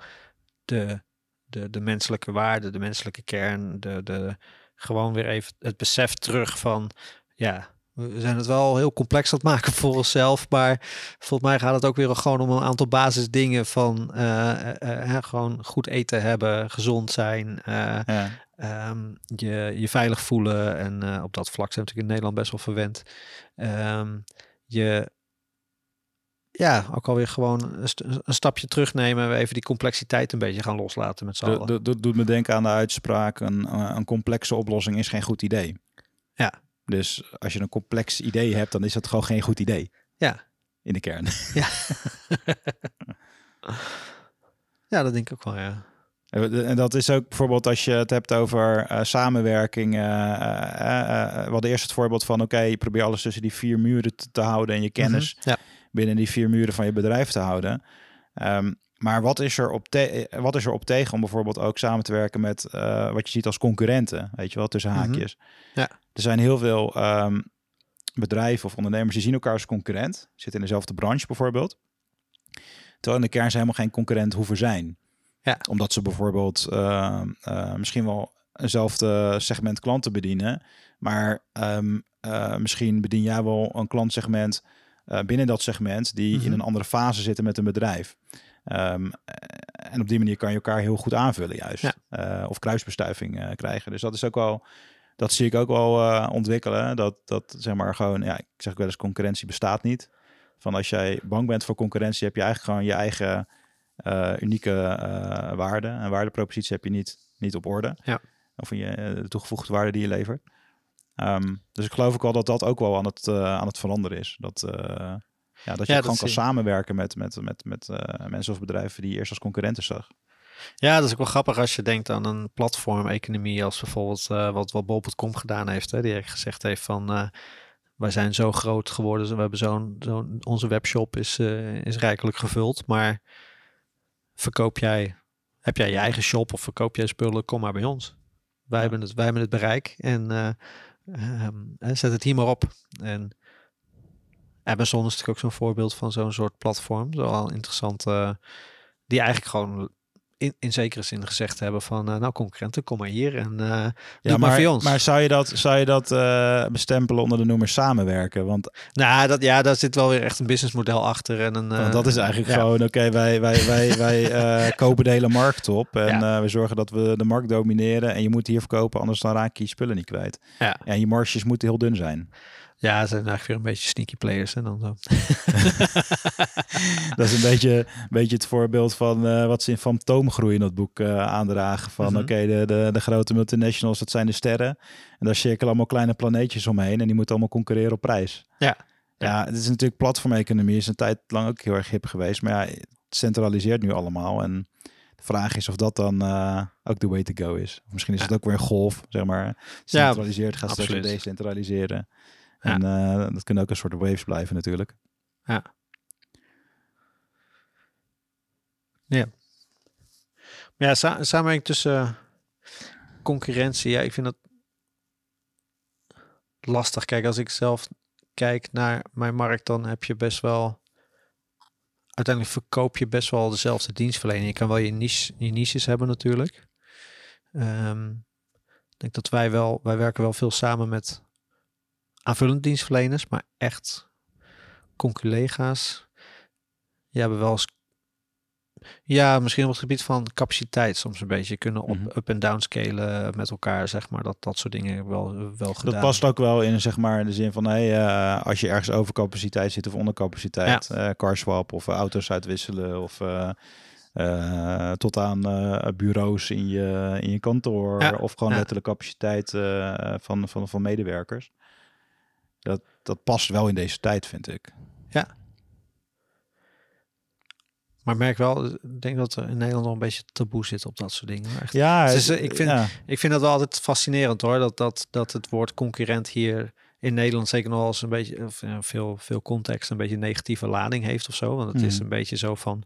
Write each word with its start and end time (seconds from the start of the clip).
de 0.65 1.01
de, 1.49 1.69
de 1.69 1.79
menselijke 1.79 2.31
waarde, 2.31 2.69
de 2.69 2.79
menselijke 2.79 3.21
kern, 3.21 3.79
de, 3.79 4.03
de, 4.03 4.37
gewoon 4.75 5.13
weer 5.13 5.27
even 5.27 5.53
het 5.59 5.77
besef 5.77 6.13
terug 6.13 6.59
van, 6.59 6.91
ja, 7.35 7.69
we 7.93 8.19
zijn 8.19 8.37
het 8.37 8.45
wel 8.45 8.77
heel 8.77 8.93
complex 8.93 9.33
aan 9.33 9.39
het 9.39 9.47
maken 9.47 9.73
voor 9.73 9.95
onszelf, 9.95 10.49
maar 10.49 10.77
volgens 11.19 11.49
mij 11.49 11.59
gaat 11.59 11.73
het 11.73 11.85
ook 11.85 11.95
weer 11.95 12.15
gewoon 12.15 12.39
om 12.39 12.49
een 12.49 12.63
aantal 12.63 12.87
basisdingen 12.87 13.65
van 13.65 14.11
uh, 14.15 15.17
gewoon 15.19 15.65
goed 15.65 15.87
eten 15.87 16.21
hebben, 16.21 16.69
gezond 16.69 17.11
zijn, 17.11 17.61
ja. 17.65 18.29
Um, 18.63 19.17
je, 19.35 19.73
je 19.75 19.89
veilig 19.89 20.21
voelen 20.21 20.77
en 20.77 21.23
op 21.23 21.33
dat 21.33 21.49
vlak 21.49 21.73
zijn 21.73 21.85
we 21.85 21.91
natuurlijk 21.91 21.99
in 21.99 22.05
Nederland 22.05 22.35
best 22.35 22.51
wel 22.51 22.59
verwend. 22.59 23.03
Um, 23.55 24.23
je 24.65 25.11
ja, 26.51 26.85
ook 26.91 27.07
alweer 27.07 27.27
gewoon 27.27 27.63
een, 27.63 27.89
een 28.23 28.33
stapje 28.33 28.67
terugnemen. 28.67 29.35
Even 29.35 29.53
die 29.53 29.63
complexiteit 29.63 30.33
een 30.33 30.39
beetje 30.39 30.63
gaan 30.63 30.75
loslaten 30.75 31.25
met 31.25 31.37
z'n 31.37 31.45
allen. 31.45 31.83
Dat 31.83 32.01
doet 32.01 32.15
me 32.15 32.23
denken 32.23 32.55
aan 32.55 32.63
de 32.63 32.69
uitspraak: 32.69 33.39
een, 33.39 33.65
eh, 33.65 33.91
een 33.95 34.05
complexe 34.05 34.55
oplossing 34.55 34.97
is 34.97 35.07
geen 35.07 35.21
goed 35.21 35.41
idee. 35.41 35.75
Ja. 36.33 36.53
Dus 36.85 37.23
als 37.37 37.53
je 37.53 37.61
een 37.61 37.69
complex 37.69 38.21
idee 38.21 38.55
hebt, 38.55 38.71
dan 38.71 38.83
is 38.83 38.93
dat 38.93 39.07
gewoon 39.07 39.23
geen 39.23 39.41
goed 39.41 39.59
idee. 39.59 39.91
Ja. 40.15 40.47
In 40.81 40.93
de 40.93 40.99
kern. 40.99 41.27
Ja. 41.53 41.67
ja, 44.93 45.03
dat 45.03 45.13
denk 45.13 45.29
ik 45.29 45.33
ook 45.33 45.43
wel, 45.43 45.57
ja. 45.57 45.85
En 46.29 46.75
dat 46.75 46.93
is 46.93 47.09
ook 47.09 47.29
bijvoorbeeld 47.29 47.67
als 47.67 47.85
je 47.85 47.91
het 47.91 48.09
hebt 48.09 48.33
over 48.33 48.91
uh, 48.91 49.03
samenwerking. 49.03 49.93
Uh, 49.93 50.01
uh, 50.01 51.43
we 51.45 51.51
hadden 51.51 51.69
eerst 51.69 51.83
het 51.83 51.93
voorbeeld 51.93 52.23
van: 52.23 52.41
oké, 52.41 52.59
je 52.59 52.77
probeert 52.77 53.05
alles 53.05 53.21
tussen 53.21 53.41
die 53.41 53.53
vier 53.53 53.79
muren 53.79 54.15
te, 54.15 54.31
te 54.31 54.41
houden 54.41 54.75
en 54.75 54.81
je 54.81 54.89
mhm. 54.93 55.01
kennis. 55.01 55.37
ja 55.39 55.57
binnen 55.91 56.15
die 56.15 56.29
vier 56.29 56.49
muren 56.49 56.73
van 56.73 56.85
je 56.85 56.91
bedrijf 56.91 57.31
te 57.31 57.39
houden. 57.39 57.83
Ehm, 58.33 58.73
maar 58.97 59.21
wat 59.21 59.39
is, 59.39 59.57
er 59.57 59.69
op 59.69 59.87
wat 60.29 60.55
is 60.55 60.65
er 60.65 60.71
op 60.71 60.85
tegen 60.85 61.13
om 61.13 61.19
bijvoorbeeld 61.19 61.59
ook 61.59 61.77
samen 61.77 62.03
te 62.03 62.11
werken 62.11 62.41
met 62.41 62.67
wat 63.13 63.25
je 63.25 63.31
ziet 63.31 63.45
als 63.45 63.57
concurrenten, 63.57 64.29
weet 64.35 64.51
je 64.51 64.59
wel, 64.59 64.67
tussen 64.67 64.91
mhm. 64.91 64.99
haakjes. 64.99 65.37
Ja. 65.73 65.89
Er 66.13 66.21
zijn 66.21 66.39
heel 66.39 66.57
veel 66.57 66.97
um, 66.97 67.43
bedrijven 68.13 68.65
of 68.65 68.75
ondernemers 68.75 69.13
die 69.13 69.23
zien 69.23 69.33
elkaar 69.33 69.53
als 69.53 69.65
concurrent, 69.65 70.29
zitten 70.35 70.61
in 70.61 70.67
dezelfde 70.67 70.93
branche 70.93 71.27
bijvoorbeeld. 71.27 71.77
Terwijl 72.99 73.15
in 73.15 73.21
de 73.21 73.37
kern 73.37 73.51
ze 73.51 73.57
helemaal 73.57 73.79
geen 73.79 73.91
concurrent 73.91 74.33
hoeven 74.33 74.57
zijn. 74.57 74.97
Ja. 75.49 75.57
Omdat 75.69 75.93
ze 75.93 76.01
bijvoorbeeld 76.01 76.67
uh, 76.69 77.21
uh, 77.47 77.75
misschien 77.75 78.05
wel 78.05 78.31
eenzelfde 78.53 79.35
segment 79.39 79.79
klanten 79.79 80.11
bedienen, 80.11 80.61
maar 80.97 81.39
um, 81.53 82.03
misschien 82.57 83.01
bedien 83.01 83.21
jij 83.21 83.43
wel 83.43 83.71
een 83.75 83.87
klantsegment 83.87 84.63
binnen 85.25 85.47
dat 85.47 85.61
segment 85.61 86.15
die 86.15 86.33
in 86.33 86.39
mhm. 86.39 86.53
een 86.53 86.61
andere 86.61 86.85
fase 86.85 87.21
zitten 87.21 87.43
met 87.43 87.57
een 87.57 87.63
bedrijf. 87.63 88.15
Um, 88.65 89.11
en 89.73 90.01
op 90.01 90.07
die 90.07 90.17
manier 90.17 90.37
kan 90.37 90.49
je 90.49 90.55
elkaar 90.55 90.79
heel 90.79 90.95
goed 90.95 91.13
aanvullen 91.13 91.55
juist. 91.55 91.95
Ja. 92.09 92.45
Of 92.45 92.59
kruisbestuiving 92.59 93.55
krijgen. 93.55 93.91
Dus 93.91 94.01
dat 94.01 94.13
is 94.13 94.23
ook 94.23 94.35
wel, 94.35 94.65
dat 95.15 95.31
zie 95.31 95.45
ik 95.45 95.55
ook 95.55 95.67
wel 95.67 96.27
ontwikkelen. 96.29 96.95
Dat, 96.95 97.15
dat 97.25 97.55
zeg 97.57 97.73
maar 97.73 97.95
gewoon, 97.95 98.21
ja, 98.21 98.37
ik 98.37 98.45
zeg 98.57 98.73
wel 98.73 98.85
eens 98.85 98.95
concurrentie 98.95 99.47
bestaat 99.47 99.83
niet. 99.83 100.09
Van 100.57 100.75
als 100.75 100.89
jij 100.89 101.19
bang 101.23 101.47
bent 101.47 101.63
voor 101.63 101.75
concurrentie, 101.75 102.27
heb 102.27 102.35
je 102.35 102.41
eigenlijk 102.41 102.71
gewoon 102.71 102.87
je 102.89 103.01
eigen 103.01 103.47
unieke 104.39 104.71
waarde. 105.55 105.87
En 105.87 106.09
waardepropositie 106.09 106.73
heb 106.75 106.83
je 106.83 106.89
niet, 106.89 107.17
niet 107.37 107.55
op 107.55 107.65
orde. 107.65 107.97
Ja. 108.03 108.19
Of 108.55 108.69
je, 108.69 109.19
de 109.21 109.27
toegevoegde 109.27 109.73
waarde 109.73 109.91
die 109.91 110.01
je 110.01 110.07
levert. 110.07 110.41
Ehm, 111.19 111.55
dus 111.71 111.85
ik 111.85 111.91
geloof 111.91 112.13
ook 112.13 112.21
wel 112.21 112.31
dat 112.31 112.45
dat 112.45 112.63
ook 112.63 112.79
wel 112.79 112.97
aan 112.97 113.05
het, 113.05 113.27
uh, 113.27 113.43
aan 113.43 113.67
het 113.67 113.77
veranderen 113.77 114.17
is. 114.17 114.37
Dat, 114.39 114.63
uh, 114.65 114.71
ja, 115.63 115.75
dat 115.75 115.87
je 115.87 115.95
gewoon 115.95 116.17
kan 116.17 116.29
samenwerken 116.29 116.95
met, 116.95 117.15
met, 117.15 117.41
met, 117.41 117.65
met 117.65 117.87
uh, 117.91 118.27
mensen 118.27 118.53
of 118.53 118.59
bedrijven 118.59 119.01
die 119.01 119.11
je 119.11 119.17
eerst 119.17 119.29
als 119.29 119.39
concurrenten 119.39 119.83
zag. 119.83 120.07
Ja, 120.75 120.95
dat 120.95 121.05
is 121.05 121.11
ook 121.11 121.17
wel 121.17 121.27
grappig 121.27 121.57
als 121.57 121.75
je 121.75 121.81
denkt 121.81 122.09
aan 122.09 122.25
een 122.25 122.49
platform-economie 122.53 123.63
als 123.63 123.81
bijvoorbeeld 123.81 124.27
wat, 124.27 124.71
wat 124.71 124.85
Bol.com 124.85 125.35
gedaan 125.35 125.69
heeft. 125.69 125.91
Hè, 125.91 126.01
die 126.01 126.23
gezegd 126.23 126.63
heeft 126.63 126.81
van 126.81 127.31
wij 127.95 128.11
zijn 128.11 128.33
zo 128.33 128.51
groot 128.51 128.89
geworden, 128.89 129.35
we 129.35 129.41
hebben 129.41 129.59
zo'n, 129.59 129.95
zo'n 129.99 130.37
onze 130.39 130.67
webshop 130.67 131.15
is, 131.15 131.39
is 131.83 131.97
rijkelijk 131.97 132.37
gevuld, 132.37 132.87
maar 132.87 133.21
verkoop 134.39 134.77
jij, 134.77 135.15
heb 135.59 135.77
jij 135.77 135.89
je 135.89 135.97
eigen 135.97 136.23
shop 136.23 136.53
of 136.53 136.61
verkoop 136.61 136.95
jij 136.95 137.07
spullen, 137.07 137.45
kom 137.45 137.61
maar 137.61 137.73
bij 137.73 137.83
ons. 137.83 138.15
Wij, 138.63 138.81
hebben, 138.81 139.01
het, 139.01 139.13
wij 139.13 139.23
hebben 139.23 139.41
het 139.41 139.51
bereik 139.51 139.95
en 139.97 140.55
Um, 141.17 141.75
zet 141.79 142.11
het 142.11 142.23
hier 142.23 142.35
maar 142.35 142.47
op. 142.47 142.63
En 143.01 143.37
Amazon 144.63 145.05
is 145.05 145.11
natuurlijk 145.11 145.29
ook 145.29 145.39
zo'n 145.39 145.51
voorbeeld 145.51 145.93
van 145.93 146.11
zo'n 146.11 146.33
soort 146.33 146.57
platform. 146.57 147.13
Zoal 147.13 147.51
interessant. 147.51 148.05
Uh, 148.07 148.31
die 149.05 149.19
eigenlijk 149.19 149.49
gewoon 149.49 149.89
in, 150.39 150.53
in 150.59 150.73
zekere 150.73 151.01
zin 151.01 151.27
gezegd 151.27 151.59
hebben 151.59 151.81
van... 151.81 152.09
Uh, 152.09 152.15
nou 152.15 152.31
concurrenten, 152.31 152.83
kom 152.83 152.97
maar 152.97 153.07
hier 153.07 153.35
en 153.35 153.55
uh, 153.59 153.85
ja, 154.21 154.37
maar, 154.37 154.61
voor 154.61 154.71
ons. 154.71 154.83
Maar 154.83 154.99
zou 154.99 155.19
je 155.19 155.27
dat, 155.27 155.51
zou 155.55 155.77
je 155.77 155.85
dat 155.85 156.09
bestempelen 156.71 157.23
onder 157.23 157.37
de 157.37 157.45
noemer 157.45 157.67
samenwerken? 157.67 158.45
Want 158.45 158.71
nou, 158.93 159.27
dat, 159.27 159.41
ja, 159.41 159.61
daar 159.61 159.75
zit 159.75 159.95
wel 159.95 160.09
weer 160.09 160.23
echt 160.23 160.39
een 160.39 160.45
businessmodel 160.45 161.07
achter. 161.07 161.41
En 161.41 161.55
een, 161.55 161.91
dat 161.91 162.07
is 162.07 162.15
eigenlijk 162.15 162.51
gewoon, 162.51 162.83
oké, 162.83 163.09
wij, 163.09 163.41
wij, 163.41 163.65
wij, 163.65 163.97
wij 163.97 164.71
kopen 164.75 165.03
de 165.03 165.09
hele 165.09 165.29
markt 165.29 165.67
op. 165.67 165.95
En 165.95 166.19
ja. 166.19 166.41
we 166.41 166.47
zorgen 166.47 166.75
dat 166.75 166.89
we 166.89 167.13
de 167.17 167.25
markt 167.25 167.49
domineren. 167.49 168.13
En 168.13 168.21
je 168.21 168.29
moet 168.29 168.47
hier 168.47 168.59
verkopen, 168.59 168.99
anders 168.99 169.19
dan 169.19 169.33
raak 169.33 169.57
je 169.57 169.63
je 169.63 169.69
spullen 169.69 169.95
niet 169.95 170.05
kwijt. 170.05 170.39
Ja. 170.59 170.77
En 170.83 170.99
je 170.99 171.07
marges 171.07 171.43
moeten 171.43 171.67
heel 171.67 171.77
dun 171.77 171.95
zijn. 171.95 172.29
Ja, 172.81 173.01
ze 173.01 173.07
zijn 173.07 173.27
eigenlijk 173.27 173.47
weer 173.47 173.55
een 173.55 173.61
beetje 173.61 173.87
sneaky 173.87 174.15
players 174.15 174.55
en 174.55 174.63
dan 174.63 174.79
zo. 174.79 174.85
dat 177.15 177.25
is 177.25 177.33
een 177.33 177.49
beetje, 177.49 177.77
een 177.77 178.07
beetje 178.09 178.35
het 178.35 178.45
voorbeeld 178.45 178.95
van 178.95 179.27
uh, 179.27 179.45
wat 179.45 179.63
ze 179.63 179.71
in 179.71 179.77
fantoomgroei 179.77 180.53
in 180.53 180.59
dat 180.59 180.73
boek 180.73 180.99
uh, 180.99 181.27
aandragen. 181.27 181.91
Van 181.91 182.13
mhm. 182.13 182.21
oké, 182.21 182.45
de, 182.47 182.63
de, 182.65 182.89
de 182.91 183.01
grote 183.01 183.33
multinationals, 183.33 183.99
dat 183.99 184.11
zijn 184.11 184.25
de 184.25 184.31
sterren. 184.31 184.77
En 185.19 185.25
daar 185.25 185.35
cirkelen 185.35 185.67
allemaal 185.67 185.85
kleine 185.85 186.13
planeetjes 186.13 186.67
omheen 186.67 186.99
en 187.01 187.05
die 187.05 187.15
moeten 187.15 187.29
allemaal 187.29 187.49
concurreren 187.49 187.91
op 187.91 188.01
prijs. 188.01 188.45
Ja. 188.57 188.77
Ja, 189.17 189.45
het 189.45 189.55
is 189.55 189.67
natuurlijk 189.67 189.97
platformeconomie, 189.97 190.77
is 190.77 190.87
een 190.87 190.95
tijd 190.95 191.19
lang 191.27 191.47
ook 191.47 191.61
heel 191.61 191.73
erg 191.73 191.89
hip 191.89 192.05
geweest. 192.05 192.41
Maar 192.41 192.53
ja, 192.53 192.73
het 192.73 192.87
centraliseert 193.09 193.81
nu 193.81 193.91
allemaal. 193.91 194.43
En 194.43 194.67
de 195.15 195.23
vraag 195.23 195.55
is 195.55 195.69
of 195.69 195.75
dat 195.75 195.95
dan 195.95 196.23
uh, 196.23 196.61
ook 196.83 196.99
de 196.99 197.07
way 197.07 197.23
to 197.23 197.45
go 197.45 197.55
is. 197.55 197.81
Of 197.85 197.93
misschien 197.93 198.13
is 198.13 198.21
het 198.21 198.33
ook 198.33 198.43
weer 198.43 198.53
een 198.53 198.59
golf, 198.59 199.01
zeg 199.09 199.25
maar. 199.25 199.81
Centraliseert 199.85 200.55
gaat 200.55 200.71
straks 200.71 200.91
decentraliseren. 200.91 202.07
En 202.59 202.83
uh, 202.83 203.27
dat 203.33 203.43
kunnen 203.43 203.63
ook 203.63 203.69
een 203.69 203.75
soort 203.75 203.93
waves 203.93 204.23
blijven 204.23 204.55
natuurlijk. 204.55 204.95
Ja. 205.43 205.73
Ja. 209.05 209.25
Maar 210.77 210.87
ja, 210.87 210.95
sa 210.95 211.23
samenwerking 211.23 211.65
tussen 211.65 212.17
concurrentie, 213.23 213.91
ja, 213.91 214.01
ik 214.01 214.13
vind 214.13 214.25
dat 214.25 214.37
lastig. 216.59 217.05
Kijk, 217.05 217.25
als 217.25 217.37
ik 217.37 217.49
zelf 217.49 217.87
kijk 218.33 218.71
naar 218.71 219.05
mijn 219.13 219.35
markt, 219.35 219.65
dan 219.65 219.85
heb 219.85 220.03
je 220.03 220.15
best 220.15 220.39
wel. 220.39 220.81
Uiteindelijk 222.09 222.55
verkoop 222.55 222.97
je 222.97 223.07
best 223.07 223.29
wel 223.29 223.49
dezelfde 223.49 223.93
dienstverlening. 223.93 224.47
Je 224.47 224.53
kan 224.53 224.67
wel 224.67 224.77
je, 224.77 224.91
niche, 224.91 225.33
je 225.37 225.51
niches 225.51 225.85
hebben 225.85 226.07
natuurlijk. 226.07 226.67
Um, 227.51 228.25
ik 228.89 228.97
denk 228.97 229.13
dat 229.13 229.29
wij 229.29 229.51
wel, 229.51 229.79
wij 229.83 229.97
werken 229.97 230.23
wel 230.23 230.33
veel 230.33 230.51
samen 230.51 230.89
met 230.89 231.23
aanvullend 232.23 232.63
dienstverleners, 232.63 233.27
maar 233.27 233.43
echt 233.57 234.09
conculega's. 234.95 236.07
Ja, 237.09 237.19
hebben 237.19 237.39
wel 237.39 237.51
eens 237.51 237.67
ja, 239.03 239.39
misschien 239.39 239.63
op 239.63 239.69
het 239.69 239.79
gebied 239.79 240.03
van 240.03 240.27
capaciteit 240.33 240.97
soms 240.97 241.21
een 241.21 241.27
beetje 241.27 241.57
kunnen 241.57 241.81
op, 241.81 241.97
mhm. 241.97 242.17
up 242.17 242.29
en 242.29 242.39
down 242.39 242.59
scalen 242.59 243.37
met 243.37 243.49
elkaar, 243.49 243.87
zeg 243.87 244.09
maar. 244.09 244.23
Dat, 244.23 244.37
dat 244.39 244.57
soort 244.57 244.73
dingen 244.73 245.07
wel, 245.07 245.55
wel 245.57 245.73
gedaan. 245.73 245.93
Dat 245.93 246.01
past 246.01 246.23
ook 246.23 246.37
wel 246.37 246.61
in, 246.61 246.81
zeg 246.81 246.97
maar, 246.97 247.19
in 247.19 247.25
de 247.25 247.33
zin 247.33 247.51
van, 247.51 247.65
hey, 247.65 247.97
uh, 247.97 248.41
als 248.41 248.59
je 248.59 248.69
ergens 248.69 248.89
over 248.89 249.13
capaciteit 249.13 249.71
zit 249.71 249.87
of 249.87 249.93
onder 249.93 250.13
capaciteit, 250.13 250.87
ja. 250.87 251.09
uh, 251.09 251.15
carswap 251.15 251.73
of 251.73 251.87
auto's 251.87 252.31
uitwisselen 252.31 253.01
of 253.01 253.21
eh, 254.13 254.91
tot 254.91 255.17
aan 255.17 255.45
eh, 255.45 255.87
bureaus 255.95 256.49
in 256.49 256.67
je, 256.67 257.17
in 257.19 257.31
je 257.31 257.39
kantoor 257.39 258.01
Ja, 258.01 258.11
of 258.11 258.33
gewoon 258.33 258.51
ja. 258.53 258.57
letterlijk 258.57 258.87
capaciteit 258.87 259.53
eh, 259.53 260.13
van, 260.19 260.47
van, 260.47 260.67
van 260.67 260.81
medewerkers. 260.81 261.51
Dat, 262.59 262.81
dat 263.03 263.23
past 263.23 263.49
wel 263.49 263.67
in 263.67 263.75
deze 263.75 263.99
tijd, 263.99 264.25
vind 264.25 264.47
ik. 264.47 264.69
Maar 268.03 268.13
ik 268.13 268.19
merk 268.23 268.37
wel, 268.37 268.65
ik 268.65 269.01
denk 269.01 269.17
dat 269.17 269.35
er 269.35 269.49
in 269.49 269.57
Nederland 269.57 269.83
nog 269.85 269.93
een 269.93 269.99
beetje 269.99 270.23
taboe 270.31 270.65
zit 270.65 270.85
op 270.85 270.97
dat 270.97 271.11
soort 271.11 271.31
dingen. 271.31 271.49
Echt. 271.61 271.73
Ja, 271.73 272.07
het- 272.07 272.29
ik 272.29 272.55
vind- 272.55 272.69
ja. 272.69 272.87
Ik 273.05 273.19
vind 273.19 273.31
dat 273.33 273.41
wel 273.41 273.51
altijd 273.51 273.79
fascinerend 273.79 274.41
hoor, 274.41 274.59
dat, 274.59 274.77
dat, 274.77 275.07
dat 275.09 275.31
het 275.31 275.49
woord 275.49 275.73
concurrent 275.73 276.27
hier 276.29 276.73
in 276.99 277.13
Nederland 277.13 277.47
zeker 277.47 277.69
nog 277.69 277.85
eens 277.87 278.01
een 278.01 278.09
beetje, 278.09 278.43
of, 278.45 278.61
ja, 278.61 278.81
veel, 278.81 279.17
veel 279.17 279.41
context, 279.41 279.89
een 279.89 279.97
beetje 279.97 280.17
negatieve 280.17 280.67
lading 280.67 281.03
heeft 281.03 281.27
of 281.27 281.35
zo. 281.35 281.55
Want 281.55 281.73
het 281.73 281.81
is 281.81 281.93
Mhm. 281.93 282.03
een 282.03 282.09
beetje 282.09 282.35
zo 282.37 282.55
van 282.55 282.83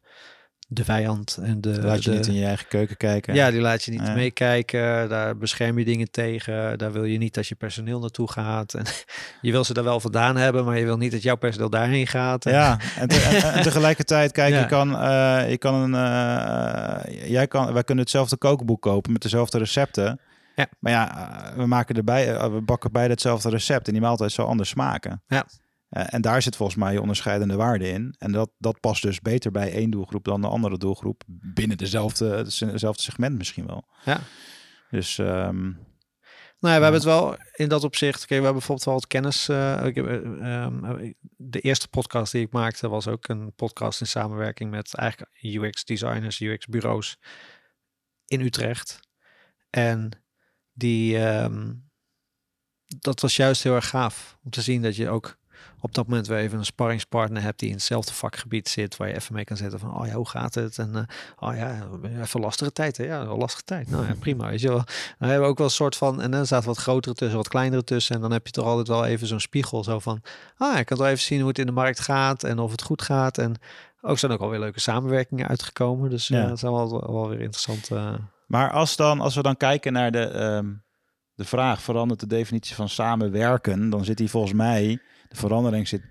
de 0.67 0.83
vijand 0.83 1.37
en 1.41 1.61
de... 1.61 1.81
laat 1.81 2.03
je 2.03 2.09
de- 2.09 2.15
niet 2.15 2.27
in 2.27 2.33
je 2.33 2.45
eigen 2.45 2.67
keuken 2.67 2.97
kijken. 2.97 3.33
Ja, 3.35 3.51
die 3.51 3.59
laat 3.61 3.83
je 3.83 3.91
niet 3.91 4.05
Ja. 4.05 4.13
meekijken. 4.13 5.09
Daar 5.09 5.37
bescherm 5.37 5.77
je 5.79 5.85
dingen 5.85 6.11
tegen. 6.11 6.77
Daar 6.77 6.91
wil 6.91 7.03
je 7.03 7.17
niet 7.17 7.33
dat 7.33 7.47
je 7.47 7.55
personeel 7.55 7.99
naartoe 7.99 8.31
gaat. 8.31 8.73
En 8.73 8.85
je 9.41 9.51
wil 9.51 9.63
ze 9.63 9.73
daar 9.73 9.83
wel 9.83 9.99
vandaan 9.99 10.35
hebben, 10.37 10.65
maar 10.65 10.77
je 10.77 10.85
wil 10.85 10.97
niet 10.97 11.11
dat 11.11 11.21
jouw 11.21 11.35
personeel 11.35 11.69
daarheen 11.69 12.07
gaat. 12.07 12.45
En- 12.45 12.51
Ja, 12.53 12.79
en, 12.99 13.07
te- 13.07 13.19
en- 13.43 13.53
en 13.53 13.61
tegelijkertijd, 13.63 14.31
kijk, 14.31 14.53
Ja. 14.53 14.59
je 14.59 14.65
kan, 14.65 14.95
eh, 14.99 15.49
je 15.49 15.57
kan 15.57 15.73
een, 15.73 15.93
eh, 15.95 17.29
jij 17.29 17.47
kan, 17.47 17.73
wij 17.73 17.83
kunnen 17.83 18.03
hetzelfde 18.03 18.37
kookboek 18.37 18.81
kopen 18.81 19.11
met 19.11 19.21
dezelfde 19.21 19.57
recepten. 19.57 20.19
Ja. 20.55 20.67
Maar 20.79 20.91
ja, 20.91 21.17
eh, 21.51 21.55
we 21.57 21.65
maken 21.65 21.95
erbij, 21.95 22.51
we 22.51 22.61
bakken 22.61 22.91
beide 22.91 23.11
hetzelfde 23.11 23.49
recept 23.49 23.87
en 23.87 23.93
die 23.93 24.01
maaltijd 24.01 24.31
zal 24.31 24.47
anders 24.47 24.69
smaken. 24.69 25.21
Ja. 25.27 25.45
Eh, 25.93 26.03
en 26.07 26.21
daar 26.21 26.41
zit 26.41 26.55
volgens 26.55 26.77
mij 26.77 26.93
je 26.93 27.01
onderscheidende 27.01 27.55
waarde 27.55 27.89
in. 27.89 28.15
En 28.17 28.31
dat, 28.31 28.51
dat 28.57 28.79
past 28.79 29.01
dus 29.01 29.21
beter 29.21 29.51
bij 29.51 29.71
één 29.71 29.89
doelgroep 29.89 30.23
dan 30.23 30.41
de 30.41 30.47
andere 30.47 30.77
doelgroep. 30.77 31.23
Binnen 31.27 31.77
dezelfde, 31.77 32.43
dezelfde 32.43 33.01
segment 33.01 33.37
misschien 33.37 33.65
wel. 33.65 33.87
Ja. 34.05 34.19
Dus 34.89 35.17
ehm, 35.17 35.61
Nou 36.59 36.73
ja, 36.73 36.77
we 36.77 36.83
hebben 36.83 36.93
het 36.93 37.03
wel 37.03 37.37
in 37.51 37.69
dat 37.69 37.83
opzicht. 37.83 38.23
Oké, 38.23 38.27
we 38.27 38.33
hebben 38.33 38.53
bijvoorbeeld 38.53 38.85
wel 38.85 38.93
wat 38.93 39.07
kennis. 39.07 39.49
ik 39.89 39.97
ehm, 39.97 41.11
de 41.37 41.59
eerste 41.59 41.87
podcast 41.87 42.31
die 42.31 42.45
ik 42.45 42.51
maakte 42.51 42.89
was 42.89 43.07
ook 43.07 43.27
een 43.27 43.53
podcast 43.55 43.99
in 44.01 44.07
samenwerking 44.07 44.71
met 44.71 44.93
eigenlijk 44.93 45.31
UX 45.41 45.85
designers, 45.85 46.39
UX 46.39 46.65
bureaus 46.65 47.17
in 48.25 48.41
Utrecht. 48.41 48.99
En 49.69 50.23
die, 50.71 51.17
ehm, 51.17 51.73
dat 52.85 53.21
was 53.21 53.35
juist 53.35 53.63
heel 53.63 53.75
erg 53.75 53.89
gaaf 53.89 54.37
om 54.43 54.51
te 54.51 54.61
zien 54.61 54.81
dat 54.81 54.95
je 54.95 55.09
ook 55.09 55.41
op 55.79 55.93
dat 55.93 56.07
moment 56.07 56.27
weer 56.27 56.37
even 56.37 56.57
een 56.57 56.65
sparringspartner 56.65 57.41
hebt 57.41 57.59
die 57.59 57.69
in 57.69 57.75
hetzelfde 57.75 58.13
vakgebied 58.13 58.69
zit, 58.69 58.97
waar 58.97 59.07
je 59.07 59.15
even 59.15 59.33
mee 59.35 59.43
kan 59.43 59.57
zetten 59.57 59.79
van, 59.79 59.99
oh 59.99 60.07
ja, 60.07 60.13
hoe 60.13 60.29
gaat 60.29 60.53
het? 60.55 60.77
En 60.77 60.95
eh, 60.95 61.03
oh 61.49 61.55
ja, 61.55 61.87
even 62.21 62.39
lastige 62.39 62.71
tijd, 62.71 62.97
hè? 62.97 63.03
Ja, 63.03 63.25
lastige 63.35 63.63
tijd. 63.63 63.89
Nou 63.89 64.05
ja, 64.07 64.13
prima. 64.19 64.49
Weet 64.49 64.61
je 64.61 64.67
wel. 64.67 64.77
Dan 65.19 65.29
hebben 65.29 65.41
we 65.41 65.45
ook 65.51 65.57
wel 65.57 65.67
een 65.67 65.73
soort 65.73 65.95
van, 65.95 66.21
en 66.21 66.31
dan 66.31 66.45
staat 66.45 66.65
wat 66.65 66.77
grotere 66.77 67.15
tussen, 67.15 67.37
wat 67.37 67.47
kleinere 67.47 67.83
tussen. 67.83 68.15
En 68.15 68.21
dan 68.21 68.31
heb 68.31 68.45
je 68.45 68.51
toch 68.51 68.65
altijd 68.65 68.87
wel 68.87 69.05
even 69.05 69.27
zo'n 69.27 69.39
spiegel, 69.39 69.83
zo 69.83 69.99
van, 69.99 70.21
ah, 70.57 70.79
ik 70.79 70.85
kan 70.85 70.97
wel 70.97 71.07
even 71.07 71.23
zien 71.23 71.39
hoe 71.39 71.47
het 71.47 71.59
in 71.59 71.65
de 71.65 71.71
markt 71.71 71.99
gaat 71.99 72.43
en 72.43 72.59
of 72.59 72.71
het 72.71 72.81
goed 72.81 73.01
gaat. 73.01 73.37
En 73.37 73.55
ook 74.01 74.19
zijn 74.19 74.31
ook 74.31 74.39
alweer 74.41 74.59
leuke 74.59 74.79
samenwerkingen 74.79 75.47
uitgekomen. 75.47 76.09
Dus 76.09 76.27
ja, 76.27 76.37
Ja. 76.41 76.47
dat 76.47 76.59
zijn 76.59 76.71
wel, 76.71 77.11
wel 77.11 77.29
weer 77.29 77.39
interessant. 77.41 77.91
eh, 77.91 78.13
Maar 78.47 78.71
als, 78.71 78.95
dan, 78.95 79.21
als 79.21 79.35
we 79.35 79.41
dan 79.41 79.57
kijken 79.57 79.93
naar 79.93 80.11
de, 80.11 80.19
ehm, 80.27 80.71
de 81.35 81.45
vraag, 81.45 81.81
verandert 81.81 82.19
de 82.19 82.27
definitie 82.27 82.75
van 82.75 82.89
samenwerken? 82.89 83.89
Dan 83.89 84.05
zit 84.05 84.17
die 84.17 84.29
volgens 84.29 84.53
mij, 84.53 84.99
de 85.33 85.39
verandering 85.39 85.87
zit 85.87 86.01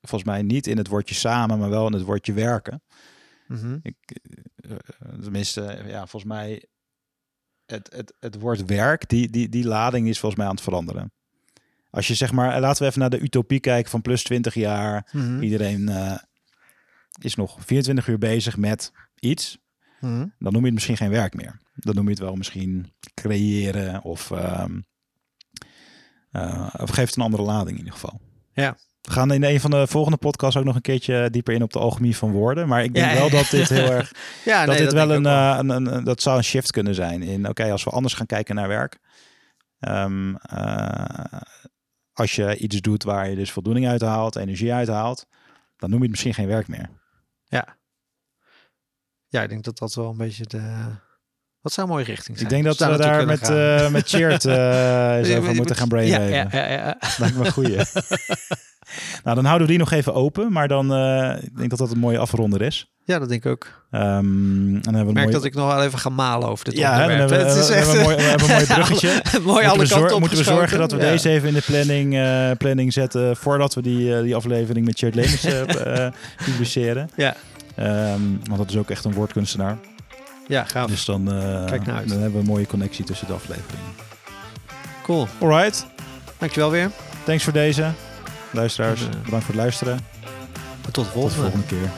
volgens 0.00 0.24
mij 0.30 0.42
niet 0.42 0.66
in 0.66 0.76
het 0.76 0.88
woordje 0.88 1.14
samen, 1.14 1.58
maar 1.58 1.70
wel 1.70 1.86
in 1.86 1.92
het 1.92 2.02
woordje 2.02 2.32
werken. 2.32 2.82
mhm. 3.48 3.78
Ik, 3.82 3.96
eh, 4.54 4.70
eh, 4.72 5.18
tenminste, 5.22 5.62
eh, 5.62 5.88
ja, 5.90 5.98
volgens 6.06 6.32
mij, 6.32 6.64
het, 7.66 7.92
het, 7.92 8.14
het 8.20 8.40
woord 8.40 8.64
werk, 8.64 9.08
die, 9.08 9.30
die, 9.30 9.48
die 9.48 9.64
lading 9.66 10.08
is 10.08 10.18
volgens 10.18 10.40
mij 10.40 10.48
aan 10.50 10.54
het 10.54 10.64
veranderen. 10.64 11.12
Als 11.90 12.06
je 12.08 12.14
zeg 12.14 12.32
maar, 12.32 12.60
laten 12.60 12.82
we 12.82 12.88
even 12.88 13.00
naar 13.00 13.10
de 13.10 13.20
utopie 13.20 13.60
kijken 13.60 13.90
van 13.90 14.02
plus 14.02 14.22
20 14.22 14.54
jaar. 14.54 15.08
Mhm. 15.12 15.42
Iedereen 15.42 15.88
eh, 15.88 16.16
is 17.20 17.34
nog 17.34 17.56
24 17.64 18.06
uur 18.08 18.18
bezig 18.18 18.56
met 18.56 18.92
iets 19.18 19.58
Mhm. 20.00 20.26
dan 20.38 20.52
noem 20.52 20.60
je 20.60 20.64
het 20.64 20.74
misschien 20.74 20.96
geen 20.96 21.10
werk 21.10 21.34
meer. 21.34 21.60
Dan 21.74 21.94
noem 21.94 22.04
je 22.04 22.10
het 22.10 22.18
wel 22.18 22.34
misschien 22.34 22.92
creëren 23.14 24.02
of, 24.02 24.30
ehm 24.30 24.80
eh, 26.30 26.74
of 26.78 26.90
geeft 26.90 27.16
een 27.16 27.22
andere 27.22 27.42
lading 27.42 27.70
in 27.70 27.76
ieder 27.76 27.92
geval. 27.92 28.20
Ja. 28.52 28.76
We 29.00 29.10
gaan 29.12 29.32
in 29.32 29.42
een 29.42 29.60
van 29.60 29.70
de 29.70 29.86
volgende 29.86 30.18
podcasts 30.18 30.56
ook 30.56 30.64
nog 30.64 30.74
een 30.74 30.80
keertje 30.80 31.30
dieper 31.30 31.54
in 31.54 31.62
op 31.62 31.72
de 31.72 31.78
alchemie 31.78 32.16
van 32.16 32.30
woorden. 32.32 32.68
Maar 32.68 32.84
ik 32.84 32.94
denk 32.94 33.06
Ja, 33.10 33.14
wel 33.14 33.30
dat 33.30 33.50
dit 33.50 33.68
heel 33.68 33.90
erg, 33.98 34.12
Ja, 34.44 34.64
dat 34.64 34.74
nee, 34.74 34.84
dit 34.84 34.92
wel 34.92 35.10
een, 35.10 35.26
eh, 35.26 35.54
een, 35.58 35.68
een, 35.68 35.94
een- 35.94 36.04
dat 36.04 36.22
zou 36.22 36.36
een 36.36 36.44
shift 36.44 36.70
kunnen 36.72 36.94
zijn 36.94 37.22
in, 37.22 37.48
oké, 37.48 37.70
als 37.70 37.84
we 37.84 37.90
anders 37.90 38.14
gaan 38.14 38.26
kijken 38.26 38.54
naar 38.54 38.68
werk. 38.68 38.98
Ehm, 39.78 40.34
eh, 40.34 41.40
als 42.12 42.34
je 42.34 42.56
iets 42.56 42.80
doet 42.80 43.02
waar 43.02 43.28
je 43.28 43.36
dus 43.36 43.50
voldoening 43.52 43.88
uit 43.88 44.00
haalt, 44.00 44.36
energie 44.36 44.72
uit 44.72 44.88
haalt, 44.88 45.26
dan 45.76 45.88
noem 45.90 45.98
je 45.98 46.02
het 46.04 46.10
misschien 46.10 46.34
geen 46.34 46.46
werk 46.46 46.68
meer. 46.68 46.88
Ja. 47.44 47.76
Ja, 49.28 49.42
ik 49.42 49.48
denk 49.48 49.64
dat 49.64 49.78
dat 49.78 49.94
wel 49.94 50.10
een 50.10 50.16
beetje 50.16 50.46
de... 50.46 50.84
Wat 51.62 51.72
zou 51.72 51.86
een 51.86 51.92
mooie 51.92 52.04
richting 52.04 52.38
zijn. 52.38 52.50
Ik 52.50 52.54
denk 52.62 52.78
dat 52.78 52.90
we 52.90 52.96
daar 52.96 53.26
met, 53.26 53.48
eh 53.50 53.90
met 53.90 54.08
Cheert 54.08 54.44
eens 55.24 55.36
over 55.36 55.54
moeten 55.54 55.76
gaan 55.76 55.88
brainwaven. 55.88 56.28
Ja, 56.28 56.48
ja, 56.52 56.66
ja, 56.66 56.72
ja. 56.72 56.98
Lijkt 57.18 57.36
me 57.36 57.44
een 57.44 57.52
goeie. 57.52 57.76
nou, 59.24 59.34
dan 59.36 59.44
houden 59.44 59.66
we 59.66 59.72
die 59.72 59.78
nog 59.78 59.92
even 59.92 60.14
open. 60.14 60.52
Maar 60.52 60.68
dan, 60.68 60.92
eh, 60.94 61.42
ik 61.42 61.56
denk 61.56 61.70
dat 61.70 61.78
dat 61.78 61.90
een 61.90 61.98
mooie 61.98 62.18
afronder 62.18 62.62
is. 62.62 62.90
Ja, 63.04 63.18
dat 63.18 63.28
denk 63.28 63.44
ik 63.44 63.50
ook. 63.50 63.66
Ehm, 63.90 64.04
en 64.04 64.80
dan 64.82 64.94
hebben 64.94 64.94
we 64.94 64.98
Ik 64.98 65.04
merk 65.06 65.14
mooie... 65.26 65.30
dat 65.30 65.44
ik 65.44 65.54
nog 65.54 65.72
wel 65.74 65.82
even 65.82 65.98
ga 65.98 66.08
malen 66.08 66.48
over 66.48 66.64
dit 66.64 66.76
Ja, 66.76 66.90
onderwerp. 67.02 67.30
hebben 67.30 67.54
we, 67.54 67.74
echt 67.74 67.74
hebben 67.74 67.96
een 67.96 68.02
mooi, 68.02 68.16
we 68.16 68.22
hebben 68.22 68.48
een 68.50 68.54
mooi 68.54 68.66
bruggetje. 68.66 69.22
mooi 69.42 69.66
alle 69.66 69.76
moeten, 69.76 69.94
we 69.94 70.00
kanten 70.00 70.20
moeten 70.20 70.38
we 70.38 70.44
zorgen 70.44 70.78
dat 70.78 70.92
we 70.92 70.98
Ja. 70.98 71.10
deze 71.10 71.28
even 71.28 71.48
in 71.48 71.54
de 71.54 71.62
planning, 71.66 72.16
planning 72.58 72.92
zetten... 72.92 73.36
voordat 73.36 73.74
we 73.74 73.82
die, 73.82 74.22
die 74.22 74.34
aflevering 74.34 74.86
met 74.86 74.98
Cheert 74.98 75.44
eh, 75.44 76.06
publiceren. 76.44 77.10
Ja. 77.16 77.34
Ehm, 77.76 78.20
want 78.44 78.56
dat 78.58 78.70
is 78.70 78.76
ook 78.76 78.90
echt 78.90 79.04
een 79.04 79.12
woordkunstenaar. 79.12 79.78
Ja, 80.50 80.64
gaaf. 80.64 80.86
Dus 80.90 81.04
dan, 81.04 81.32
eh, 81.32 81.64
Kijk 81.64 81.86
naar 81.86 81.96
uit. 81.96 82.08
dan 82.08 82.18
hebben 82.18 82.32
we 82.32 82.38
een 82.46 82.52
mooie 82.52 82.66
connectie 82.66 83.04
tussen 83.04 83.26
de 83.26 83.32
afleveringen. 83.32 83.92
Cool. 85.02 85.28
Alright, 85.40 85.86
Dankjewel 86.38 86.70
weer. 86.70 86.90
thanks 87.24 87.44
voor 87.44 87.52
deze. 87.52 87.90
Luisteraars, 88.50 89.00
eh, 89.00 89.08
bedankt 89.08 89.44
voor 89.44 89.54
het 89.54 89.62
luisteren. 89.62 89.98
Tot 90.80 90.84
de 90.84 90.90
Tot 90.90 91.04
de 91.04 91.10
volgende. 91.10 91.40
volgende 91.42 91.66
keer. 91.66 91.90